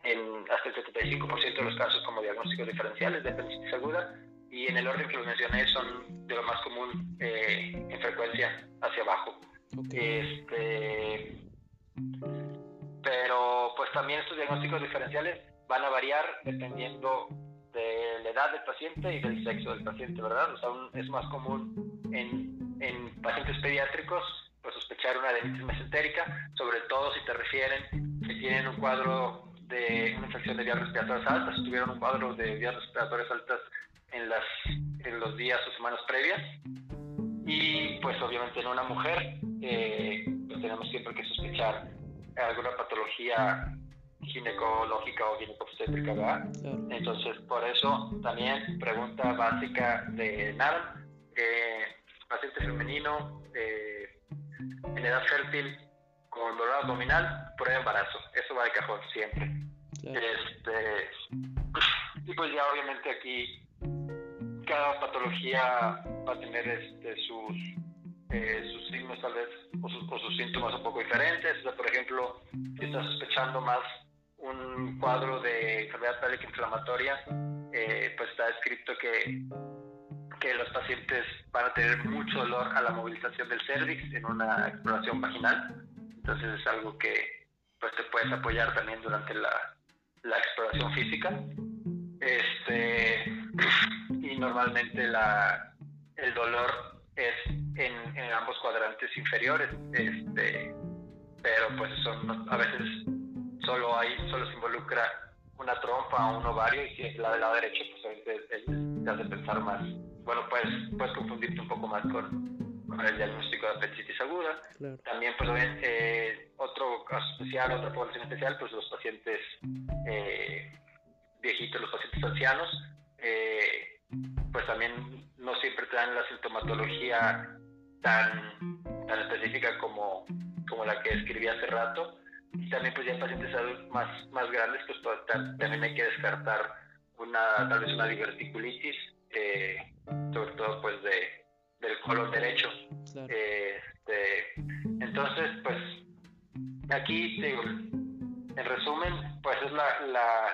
en 0.05 0.18
hasta 0.51 0.68
el 0.68 0.75
75% 0.75 1.57
de 1.57 1.62
los 1.62 1.77
casos 1.77 2.03
como 2.05 2.22
diagnósticos 2.22 2.66
diferenciales 2.66 3.22
de 3.22 3.31
apendicitis 3.31 3.72
aguda 3.75 4.14
y 4.51 4.66
en 4.66 4.77
el 4.77 4.87
orden 4.87 5.09
que 5.09 5.16
los 5.16 5.27
mencioné 5.27 5.66
son 5.68 6.27
de 6.27 6.35
lo 6.35 6.42
más 6.42 6.61
común 6.62 7.16
eh, 7.20 7.72
en 7.88 8.01
frecuencia 8.01 8.68
hacia 8.83 9.03
abajo. 9.03 9.40
Este, 9.90 11.35
pero 13.02 13.72
pues 13.76 13.90
también 13.92 14.20
estos 14.20 14.37
diagnósticos 14.37 14.81
diferenciales 14.81 15.40
van 15.68 15.85
a 15.85 15.90
variar 15.90 16.24
dependiendo 16.44 17.28
de 17.72 18.22
la 18.22 18.31
edad 18.31 18.52
del 18.52 18.62
paciente 18.64 19.14
y 19.14 19.20
del 19.20 19.42
sexo 19.44 19.70
del 19.70 19.85
paciente, 19.85 20.20
¿verdad? 20.20 20.52
O 20.52 20.59
sea, 20.59 21.00
es 21.00 21.09
más 21.09 21.26
común 21.31 22.00
en, 22.12 22.76
en 22.81 23.22
pacientes 23.22 23.59
pediátricos 23.61 24.22
pues, 24.62 24.74
sospechar 24.74 25.18
una 25.18 25.28
adenitis 25.28 25.64
mesentérica, 25.64 26.50
sobre 26.55 26.81
todo 26.88 27.12
si 27.14 27.24
te 27.24 27.33
refieren 27.33 28.20
que 28.26 28.35
tienen 28.35 28.68
un 28.68 28.76
cuadro 28.76 29.52
de 29.62 30.14
una 30.16 30.26
infección 30.26 30.57
de 30.57 30.64
vías 30.64 30.78
respiratorias 30.78 31.26
altas, 31.26 31.57
si 31.57 31.64
tuvieron 31.64 31.90
un 31.90 31.98
cuadro 31.98 32.35
de 32.35 32.57
vías 32.57 32.74
respiratorias 32.74 33.31
altas 33.31 33.61
en, 34.12 34.28
las, 34.28 34.44
en 34.66 35.20
los 35.20 35.37
días 35.37 35.61
o 35.66 35.72
semanas 35.72 36.00
previas. 36.07 36.40
Y 37.46 37.98
pues 38.00 38.20
obviamente 38.22 38.61
en 38.61 38.66
una 38.66 38.85
mujer 38.85 39.40
eh, 39.62 40.24
tenemos 40.61 40.88
siempre 40.91 41.15
que 41.15 41.25
sospechar 41.25 41.88
alguna 42.37 42.77
patología 42.77 43.75
ginecológica 44.23 45.25
o 45.31 45.38
ginecobstétrica, 45.38 46.15
¿verdad? 46.15 46.49
Entonces, 46.91 47.38
por 47.49 47.65
eso 47.65 48.11
también 48.23 48.79
pregunta 48.79 49.33
básica 49.33 50.05
de 50.11 50.53
NARM, 50.55 51.07
eh, 51.37 51.85
paciente 52.29 52.61
femenino 52.61 53.43
eh, 53.55 54.21
en 54.85 55.05
edad 55.05 55.23
fértil 55.27 55.77
con 56.29 56.57
dolor 56.57 56.75
abdominal, 56.83 57.53
prueba 57.59 57.81
embarazo. 57.81 58.19
Eso 58.35 58.55
va 58.55 58.65
de 58.65 58.71
cajón 58.71 59.01
siempre. 59.12 59.51
Este, 60.03 61.11
y 62.27 62.35
pues 62.35 62.53
ya 62.53 62.62
obviamente 62.73 63.11
aquí 63.11 63.62
cada 64.67 65.01
patología 65.01 66.03
va 66.27 66.33
a 66.33 66.41
tener 66.41 66.67
este, 66.67 67.17
sus, 67.27 67.57
eh, 68.33 68.71
sus 68.73 68.88
signos 68.88 69.21
tal 69.21 69.35
vez 69.35 69.49
o 69.83 70.18
sus, 70.18 70.37
síntomas 70.37 70.75
un 70.75 70.83
poco 70.83 71.01
diferentes. 71.01 71.59
por 71.77 71.87
ejemplo, 71.87 72.40
si 72.79 72.85
está 72.87 73.03
sospechando 73.05 73.61
más 73.61 73.81
un 74.38 74.99
cuadro 74.99 75.40
de 75.40 75.85
enfermedad 75.85 76.21
pélvica 76.21 76.45
inflamatoria, 76.47 77.21
eh, 77.73 78.14
pues 78.16 78.31
está 78.31 78.49
escrito 78.49 78.92
que, 78.99 79.42
que 80.40 80.55
los 80.55 80.68
pacientes 80.71 81.25
van 81.51 81.66
a 81.66 81.75
tener 81.75 82.05
mucho 82.07 82.38
dolor 82.38 82.66
a 82.75 82.83
la 82.83 82.90
movilización 82.90 83.49
del 83.49 83.61
cervix 83.66 84.14
en 84.14 84.25
una 84.25 84.68
exploración 84.68 85.21
vaginal. 85.21 85.85
Entonces 86.16 86.61
es 86.61 86.66
algo 86.66 86.97
que 86.99 87.47
pues 87.79 87.95
te 87.97 88.05
puedes 88.05 88.33
apoyar 88.33 88.75
también 88.75 89.03
durante 89.03 89.35
la, 89.35 89.77
la 90.23 90.38
exploración 90.38 90.92
física. 90.95 91.38
Este, 92.21 93.25
y 94.23 94.38
normalmente 94.38 95.07
la, 95.07 95.75
el 96.16 96.33
dolor 96.33 97.02
es 97.16 97.35
en, 97.77 98.16
en 98.16 98.33
ambos 98.33 98.59
cuadrantes 98.61 99.16
inferiores, 99.16 99.68
este, 99.92 100.75
pero 101.42 101.77
pues 101.77 101.90
son, 102.03 102.48
a 102.48 102.57
veces 102.57 102.83
solo 103.64 103.98
hay, 103.98 104.16
solo 104.31 104.46
se 104.46 104.55
involucra 104.55 105.03
una 105.59 105.79
trompa 105.81 106.33
o 106.33 106.38
un 106.38 106.46
ovario 106.46 106.85
y 106.85 106.96
si 106.96 107.03
es 107.03 107.16
la 107.18 107.33
del 107.33 107.40
lado 107.40 107.55
derecho, 107.55 107.85
pues 108.03 108.25
te 108.25 109.11
hace 109.11 109.25
pensar 109.25 109.61
más, 109.61 109.83
bueno, 110.25 110.48
puedes, 110.48 110.68
puedes 110.96 111.14
confundirte 111.14 111.61
un 111.61 111.68
poco 111.68 111.87
más 111.87 112.03
con, 112.03 112.87
con 112.88 113.01
el 113.01 113.16
diagnóstico 113.16 113.66
de 113.66 113.72
apendicitis 113.72 114.20
aguda. 114.20 114.61
También, 115.05 115.35
pues, 115.38 115.51
eh, 115.83 116.53
otro 116.57 117.05
caso 117.05 117.27
especial, 117.33 117.72
otra 117.72 117.92
población 117.92 118.25
especial, 118.25 118.57
pues 118.59 118.72
los 118.72 118.88
pacientes 118.90 119.40
eh, 120.09 120.72
viejitos, 121.40 121.81
los 121.81 121.90
pacientes 121.90 122.25
ancianos, 122.25 122.68
eh, 123.18 124.02
pues 124.53 124.66
también 124.66 124.92
no 125.38 125.55
siempre 125.57 125.87
te 125.87 125.96
dan 125.96 126.14
la 126.14 126.27
sintomatología 126.29 127.59
tan, 128.03 128.83
tan 129.07 129.18
específica 129.20 129.79
como, 129.79 130.27
como 130.68 130.85
la 130.85 131.03
que 131.03 131.14
escribí 131.14 131.46
hace 131.46 131.66
rato. 131.66 132.18
Y 132.55 132.68
también 132.68 132.92
pues 132.94 133.07
ya 133.07 133.14
en 133.14 133.20
pacientes 133.20 133.55
adultos 133.55 133.88
más, 133.90 134.29
más 134.31 134.51
grandes, 134.51 134.83
pues, 134.87 134.98
pues 135.03 135.18
también 135.27 135.83
hay 135.83 135.94
que 135.94 136.05
descartar 136.05 136.75
una, 137.18 137.68
tal 137.68 137.81
vez 137.81 137.94
una 137.94 138.07
diverticulitis, 138.07 138.96
eh, 139.31 139.77
sobre 140.33 140.53
todo 140.53 140.83
pues 140.83 141.03
de, 141.03 141.46
del 141.81 141.98
colon 142.01 142.31
derecho. 142.31 142.70
Este, 143.29 144.55
entonces, 145.01 145.51
pues 145.62 145.79
aquí 146.90 147.40
digo, 147.40 147.62
en 148.57 148.65
resumen, 148.65 149.41
pues 149.43 149.57
es 149.65 149.73
la, 149.73 149.85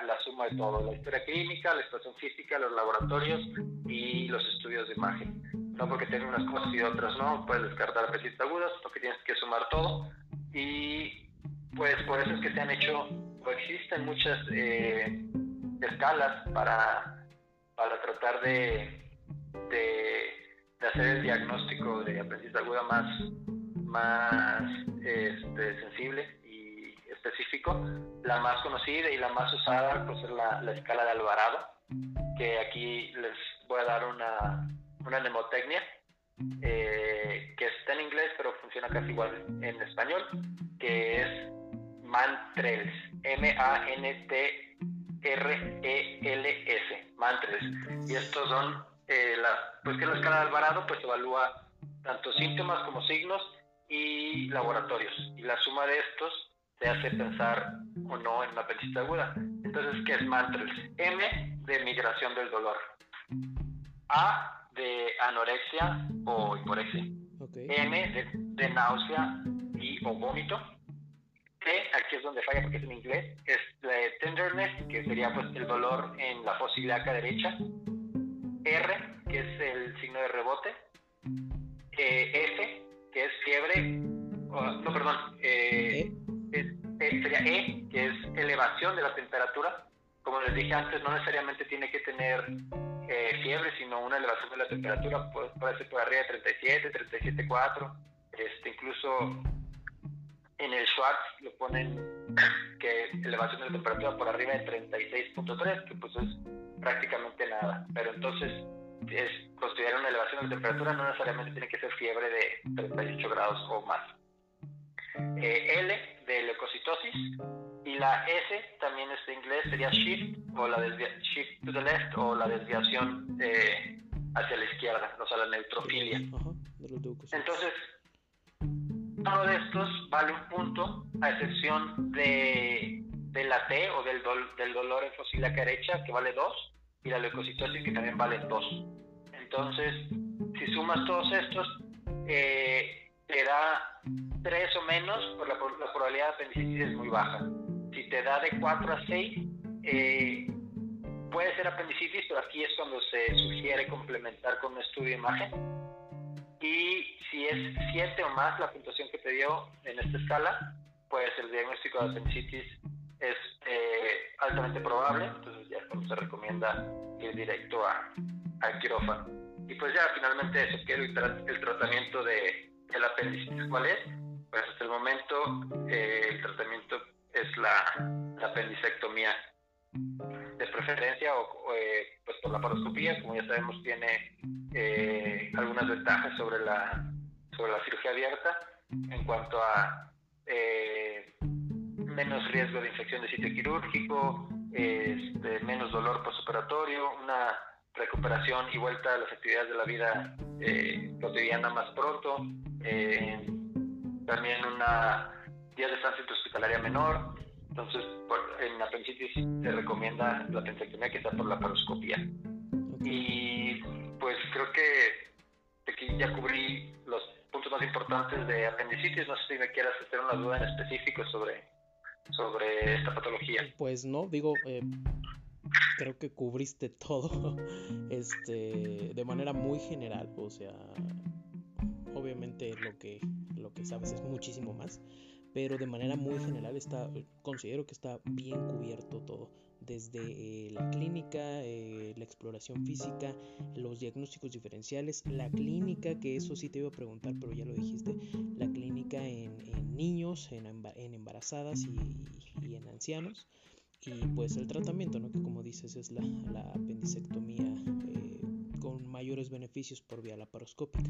la, 0.05 0.19
suma 0.23 0.45
de 0.45 0.57
todo, 0.57 0.85
la 0.85 0.95
historia 0.95 1.23
clínica, 1.25 1.73
la 1.73 1.83
situación 1.83 2.13
física, 2.15 2.57
los 2.59 2.71
laboratorios 2.71 3.41
y 3.87 4.27
los 4.27 4.45
estudios 4.55 4.87
de 4.87 4.95
imagen. 4.95 5.41
No 5.73 5.87
porque 5.87 6.05
tenga 6.05 6.27
unas 6.27 6.49
cosas 6.49 6.73
y 6.73 6.81
otras 6.81 7.17
no, 7.17 7.45
puedes 7.45 7.63
descartar 7.63 8.05
apetitos 8.05 8.39
agudas, 8.39 8.71
porque 8.83 8.99
tienes 8.99 9.19
que 9.23 9.35
sumar 9.35 9.67
todo. 9.69 10.09
Y 10.53 11.27
pues 11.75 11.95
por 12.07 12.19
eso 12.19 12.31
es 12.31 12.41
que 12.41 12.53
se 12.53 12.61
han 12.61 12.71
hecho, 12.71 13.07
o 13.45 13.49
existen 13.51 14.05
muchas 14.05 14.39
eh, 14.51 15.25
escalas 15.81 16.47
para, 16.53 17.25
para 17.75 18.01
tratar 18.01 18.41
de, 18.41 19.09
de, 19.69 20.87
hacer 20.87 21.05
el 21.17 21.23
diagnóstico 21.23 22.03
de 22.03 22.19
apetitis 22.19 22.55
aguda 22.55 22.83
más, 22.83 23.05
más 23.75 24.63
este, 25.03 25.81
sensible 25.81 26.38
específico. 27.19 27.85
La 28.23 28.39
más 28.39 28.61
conocida 28.61 29.09
y 29.09 29.17
la 29.17 29.29
más 29.29 29.53
usada 29.53 30.05
pues, 30.05 30.23
es 30.23 30.29
la, 30.29 30.61
la 30.61 30.71
escala 30.73 31.03
de 31.05 31.11
Alvarado, 31.11 31.59
que 32.37 32.59
aquí 32.59 33.11
les 33.13 33.35
voy 33.67 33.81
a 33.81 33.85
dar 33.85 34.05
una, 34.05 34.67
una 35.05 35.19
mnemotecnia, 35.19 35.81
eh, 36.61 37.53
que 37.57 37.65
está 37.65 37.93
en 37.93 38.01
inglés 38.01 38.31
pero 38.37 38.53
funciona 38.61 38.87
casi 38.87 39.11
igual 39.11 39.45
en 39.61 39.81
español, 39.81 40.25
que 40.79 41.21
es 41.21 41.51
Mantrels, 42.03 42.93
M-A-N-T-R-E-L-S, 43.23 44.37
Mantrels. 47.17 48.09
Y 48.09 48.15
estos 48.15 48.49
son, 48.49 48.85
eh, 49.07 49.35
pues 49.83 49.97
que 49.97 50.05
la 50.05 50.15
escala 50.15 50.37
de 50.37 50.47
Alvarado 50.47 50.87
pues 50.87 51.03
evalúa 51.03 51.67
tanto 52.03 52.31
síntomas 52.33 52.83
como 52.85 53.01
signos 53.03 53.41
y 53.89 54.47
laboratorios. 54.49 55.13
Y 55.35 55.41
la 55.41 55.57
suma 55.57 55.85
de 55.85 55.99
estos 55.99 56.48
te 56.79 56.89
hace 56.89 57.11
pensar 57.11 57.73
o 58.09 58.17
no 58.17 58.43
en 58.43 58.51
una 58.51 58.61
apendicitis 58.61 58.97
aguda. 58.97 59.33
Entonces, 59.63 60.01
¿qué 60.05 60.13
es 60.13 60.25
Mantrels? 60.25 60.71
M 60.97 61.57
de 61.65 61.83
migración 61.83 62.33
del 62.35 62.49
dolor. 62.49 62.77
A 64.09 64.67
de 64.73 65.07
anorexia 65.27 66.07
o 66.25 66.57
hiporexia. 66.57 67.03
M 67.53 68.27
de, 68.55 68.69
náusea 68.69 69.43
y 69.75 70.03
o 70.05 70.13
vómito. 70.13 70.59
T, 71.59 71.69
aquí 71.93 72.15
es 72.15 72.23
donde 72.23 72.41
falla 72.43 72.61
porque 72.61 72.77
es 72.77 72.83
en 72.83 72.91
inglés, 72.93 73.37
es 73.45 73.57
la 73.81 73.91
de 73.91 74.11
tenderness, 74.21 74.85
que 74.87 75.03
sería 75.03 75.33
pues 75.33 75.47
el 75.55 75.67
dolor 75.67 76.15
en 76.17 76.43
la 76.45 76.53
fosa 76.53 76.79
ilíaca 76.79 77.13
derecha. 77.13 77.57
R, 78.63 79.21
que 79.29 79.39
es 79.39 79.61
el 79.61 79.99
signo 79.99 80.19
de 80.19 80.27
rebote. 80.29 80.69
Eh, 81.97 82.31
F, 82.53 82.83
que 83.11 83.25
es 83.25 83.31
fiebre. 83.43 83.81
no, 83.81 84.93
perdón. 84.93 85.37
Eh, 85.41 86.09
¿E? 86.51 86.75
sería 86.99 87.39
E, 87.39 87.83
que 87.89 88.07
es 88.07 88.15
elevación 88.35 88.95
de 88.95 89.01
la 89.01 89.15
temperatura. 89.15 89.85
Como 90.21 90.41
les 90.41 90.53
dije 90.53 90.73
antes, 90.73 91.01
no 91.03 91.11
necesariamente 91.11 91.65
tiene 91.65 91.89
que 91.91 91.99
tener 91.99 92.43
eh, 93.07 93.39
fiebre, 93.41 93.71
sino 93.77 93.99
una 94.01 94.17
elevación 94.17 94.49
de 94.51 94.57
la 94.57 94.67
temperatura, 94.67 95.31
puede, 95.31 95.77
ser 95.77 95.89
por 95.89 96.01
arriba 96.01 96.21
de 96.21 96.39
37, 96.41 96.91
37,4, 97.11 97.93
este, 98.33 98.69
incluso 98.69 99.43
en 100.59 100.73
el 100.73 100.85
Schwartz 100.87 101.41
lo 101.41 101.51
ponen 101.57 102.35
que 102.79 103.09
elevación 103.23 103.61
de 103.61 103.65
la 103.67 103.71
temperatura 103.71 104.17
por 104.17 104.27
arriba 104.27 104.53
de 104.53 104.65
36.3, 104.65 105.85
que 105.85 105.95
pues 105.95 106.15
es 106.17 106.29
prácticamente 106.79 107.47
nada, 107.49 107.87
pero 107.93 108.13
entonces 108.13 108.51
es 109.09 109.31
considerar 109.55 109.99
una 109.99 110.09
elevación 110.09 110.41
de 110.41 110.47
la 110.47 110.61
temperatura 110.61 110.93
no 110.93 111.05
necesariamente 111.05 111.51
tiene 111.51 111.67
que 111.67 111.79
ser 111.79 111.91
fiebre 111.93 112.29
de 112.29 112.75
38 112.75 113.29
grados 113.29 113.59
o 113.69 113.85
más. 113.85 114.18
Eh, 115.41 115.79
L 115.79 116.17
de 116.27 116.43
leucocitosis 116.43 117.15
y 117.85 117.97
la 117.97 118.25
S 118.27 118.77
también 118.79 119.09
es 119.11 119.25
de 119.25 119.33
inglés 119.33 119.63
sería 119.69 119.89
shift 119.89 120.37
o 120.55 120.67
la 120.67 120.77
shift 120.87 121.65
to 121.65 121.71
the 121.71 121.81
left 121.81 122.17
o 122.17 122.35
la 122.35 122.47
desviación 122.47 123.37
eh, 123.41 123.99
hacia 124.35 124.57
la 124.57 124.65
izquierda, 124.65 125.17
o 125.19 125.25
sea, 125.27 125.37
la 125.37 125.47
neutrofilia. 125.47 126.17
Entonces, 126.17 127.73
uno 128.61 129.45
de 129.45 129.55
estos 129.55 130.09
vale 130.09 130.33
un 130.33 130.49
punto, 130.49 131.05
a 131.21 131.29
excepción 131.31 132.11
de, 132.11 133.01
de 133.03 133.43
la 133.45 133.67
T 133.67 133.89
o 133.91 134.03
del, 134.03 134.21
del 134.57 134.73
dolor 134.73 135.03
en 135.03 135.13
fosila 135.13 135.49
derecha, 135.49 136.03
que 136.03 136.11
vale 136.11 136.33
2, 136.33 136.73
y 137.03 137.09
la 137.09 137.19
leucocitosis, 137.19 137.83
que 137.83 137.91
también 137.91 138.17
vale 138.17 138.39
2. 138.39 138.85
Entonces, 139.33 139.93
si 140.59 140.73
sumas 140.73 141.05
todos 141.05 141.31
estos, 141.33 141.67
eh, 142.27 142.98
te 143.29 143.43
da 143.43 144.01
3 144.43 144.75
o 144.75 144.81
menos, 144.83 145.35
pues 145.37 145.47
la, 145.47 145.93
probabilidad 145.93 146.29
de 146.29 146.33
apendicitis 146.33 146.81
es 146.81 146.93
muy 146.95 147.09
baja. 147.09 147.45
Si 147.93 148.09
te 148.09 148.23
da 148.23 148.39
de 148.39 148.59
4 148.59 148.93
a 148.93 149.05
6, 149.05 149.37
eh, 149.83 150.47
puede 151.31 151.55
ser 151.55 151.67
apendicitis, 151.67 152.25
pero 152.27 152.39
aquí 152.39 152.63
es 152.63 152.71
cuando 152.75 152.99
se 153.01 153.27
sugiere 153.37 153.87
complementar 153.87 154.59
con 154.59 154.73
un 154.73 154.81
estudio 154.81 155.09
de 155.09 155.15
imagen. 155.15 155.51
Y 156.59 157.17
si 157.29 157.45
es 157.45 157.75
7 157.93 158.23
o 158.23 158.29
más 158.29 158.59
la 158.59 158.71
puntuación 158.71 159.07
que 159.11 159.19
te 159.19 159.29
dio 159.29 159.67
en 159.83 159.99
esta 159.99 160.17
escala, 160.17 160.75
pues 161.07 161.29
el 161.37 161.51
diagnóstico 161.51 162.03
de 162.03 162.09
apendicitis 162.09 162.65
es 163.19 163.35
eh, 163.67 164.33
altamente 164.39 164.79
probable, 164.79 165.25
entonces 165.25 165.69
ya 165.69 165.79
se 166.07 166.15
recomienda 166.15 166.83
ir 167.19 167.35
directo 167.35 167.85
a, 167.85 168.11
al 168.61 168.79
quirófano. 168.79 169.27
Y 169.67 169.75
pues 169.75 169.93
ya 169.93 170.01
finalmente 170.15 170.67
eso, 170.67 170.83
que 170.87 170.93
el, 170.95 171.15
el 171.47 171.59
tratamiento 171.59 172.23
de, 172.23 172.68
el 172.93 173.03
apendicitis, 173.03 173.67
¿cuál 173.69 173.85
es? 173.85 173.97
Pues 174.49 174.63
hasta 174.71 174.83
el 174.83 174.89
momento 174.89 175.35
eh, 175.87 176.29
el 176.29 176.41
tratamiento 176.41 176.97
es 177.33 177.57
la, 177.57 178.35
la 178.39 178.47
apendicectomía 178.47 179.31
de 179.91 180.67
preferencia 180.67 181.35
o, 181.35 181.73
eh, 181.73 182.19
pues 182.25 182.37
por 182.41 182.51
la 182.51 182.59
paroscopía, 182.59 183.21
como 183.21 183.35
ya 183.35 183.45
sabemos 183.45 183.81
tiene 183.83 184.37
eh, 184.73 185.51
algunas 185.55 185.87
ventajas 185.87 186.35
sobre 186.37 186.63
la, 186.65 187.03
sobre 187.55 187.71
la 187.71 187.83
cirugía 187.85 188.11
abierta 188.11 188.59
en 188.91 189.23
cuanto 189.23 189.61
a 189.61 190.05
menos 191.95 192.51
riesgo 192.51 192.81
de 192.81 192.87
infección 192.89 193.21
de 193.21 193.29
sitio 193.29 193.49
quirúrgico, 193.49 194.49
este, 194.73 195.59
menos 195.59 195.91
dolor 195.91 196.23
postoperatorio, 196.23 197.11
una 197.23 197.55
recuperación 197.93 198.65
y 198.73 198.77
vuelta 198.77 199.13
a 199.13 199.17
las 199.19 199.31
actividades 199.31 199.69
de 199.69 199.77
la 199.77 199.83
vida 199.83 200.35
cotidiana 201.21 201.69
más 201.69 201.89
pronto, 201.91 202.37
también 204.25 204.65
una 204.65 205.31
día 205.75 205.87
de 205.87 205.95
estancia 205.95 206.25
hospitalaria 206.29 206.79
menor, 206.79 207.39
entonces, 207.69 208.03
en 208.59 208.81
apendicitis 208.81 209.33
se 209.33 209.71
recomienda 209.71 210.45
la 210.49 210.59
apendicectomía 210.59 211.09
que 211.09 211.17
está 211.17 211.31
por 211.31 211.45
la 211.45 211.59
paroscopía. 211.59 212.17
Y 213.01 213.81
pues 214.19 214.37
creo 214.51 214.71
que 214.73 215.91
aquí 215.91 216.07
ya 216.17 216.33
cubrí 216.33 216.93
los 217.05 217.21
puntos 217.51 217.71
más 217.71 217.81
importantes 217.81 218.45
de 218.47 218.67
apendicitis. 218.67 219.27
No 219.27 219.35
sé 219.37 219.41
si 219.53 219.59
me 219.59 219.71
quieras 219.71 219.93
hacer 220.05 220.19
una 220.19 220.33
duda 220.33 220.57
en 220.57 220.63
específico 220.63 221.23
sobre, 221.27 221.63
sobre 222.31 222.95
esta 222.95 223.13
patología. 223.13 223.63
Pues 223.77 224.03
no, 224.03 224.27
digo, 224.27 224.55
eh, 224.65 224.81
creo 225.97 226.17
que 226.17 226.31
cubriste 226.31 226.89
todo 226.89 227.55
este, 228.09 229.11
de 229.13 229.25
manera 229.25 229.53
muy 229.53 229.79
general. 229.79 230.33
O 230.37 230.49
sea, 230.49 230.73
obviamente 232.29 232.75
lo 232.81 232.97
que, 232.97 233.19
lo 233.55 233.73
que 233.73 233.85
sabes 233.85 234.11
es 234.11 234.21
muchísimo 234.21 234.73
más 234.73 235.01
pero 235.53 235.77
de 235.77 235.87
manera 235.87 236.15
muy 236.15 236.39
general 236.39 236.75
está, 236.75 237.09
considero 237.41 237.85
que 237.85 237.93
está 237.93 238.19
bien 238.25 238.59
cubierto 238.67 239.21
todo, 239.21 239.49
desde 239.81 240.19
eh, 240.67 240.71
la 240.71 240.89
clínica, 240.91 241.63
eh, 241.63 242.13
la 242.17 242.23
exploración 242.23 242.85
física, 242.85 243.35
los 243.75 243.99
diagnósticos 243.99 244.51
diferenciales, 244.51 245.23
la 245.25 245.49
clínica, 245.49 246.19
que 246.19 246.35
eso 246.35 246.55
sí 246.55 246.69
te 246.69 246.79
iba 246.79 246.89
a 246.89 246.91
preguntar, 246.91 247.33
pero 247.39 247.51
ya 247.51 247.65
lo 247.65 247.73
dijiste, 247.73 248.15
la 248.57 248.67
clínica 248.67 249.25
en, 249.25 249.57
niños, 249.95 250.49
en, 250.51 250.65
en 250.65 251.13
embarazadas 251.13 251.85
y, 251.85 252.75
en 252.75 252.87
ancianos, 252.87 253.47
y 254.05 254.27
pues 254.27 254.55
el 254.55 254.67
tratamiento, 254.67 255.19
¿no? 255.19 255.29
que 255.31 255.41
como 255.41 255.61
dices 255.61 255.95
es 255.95 256.11
la, 256.11 256.21
la 256.53 256.61
apendicectomía 256.71 257.75
eh, 258.07 258.41
con 258.79 259.05
mayores 259.05 259.49
beneficios 259.49 260.01
por 260.01 260.21
vía 260.21 260.37
laparoscópica. 260.37 261.09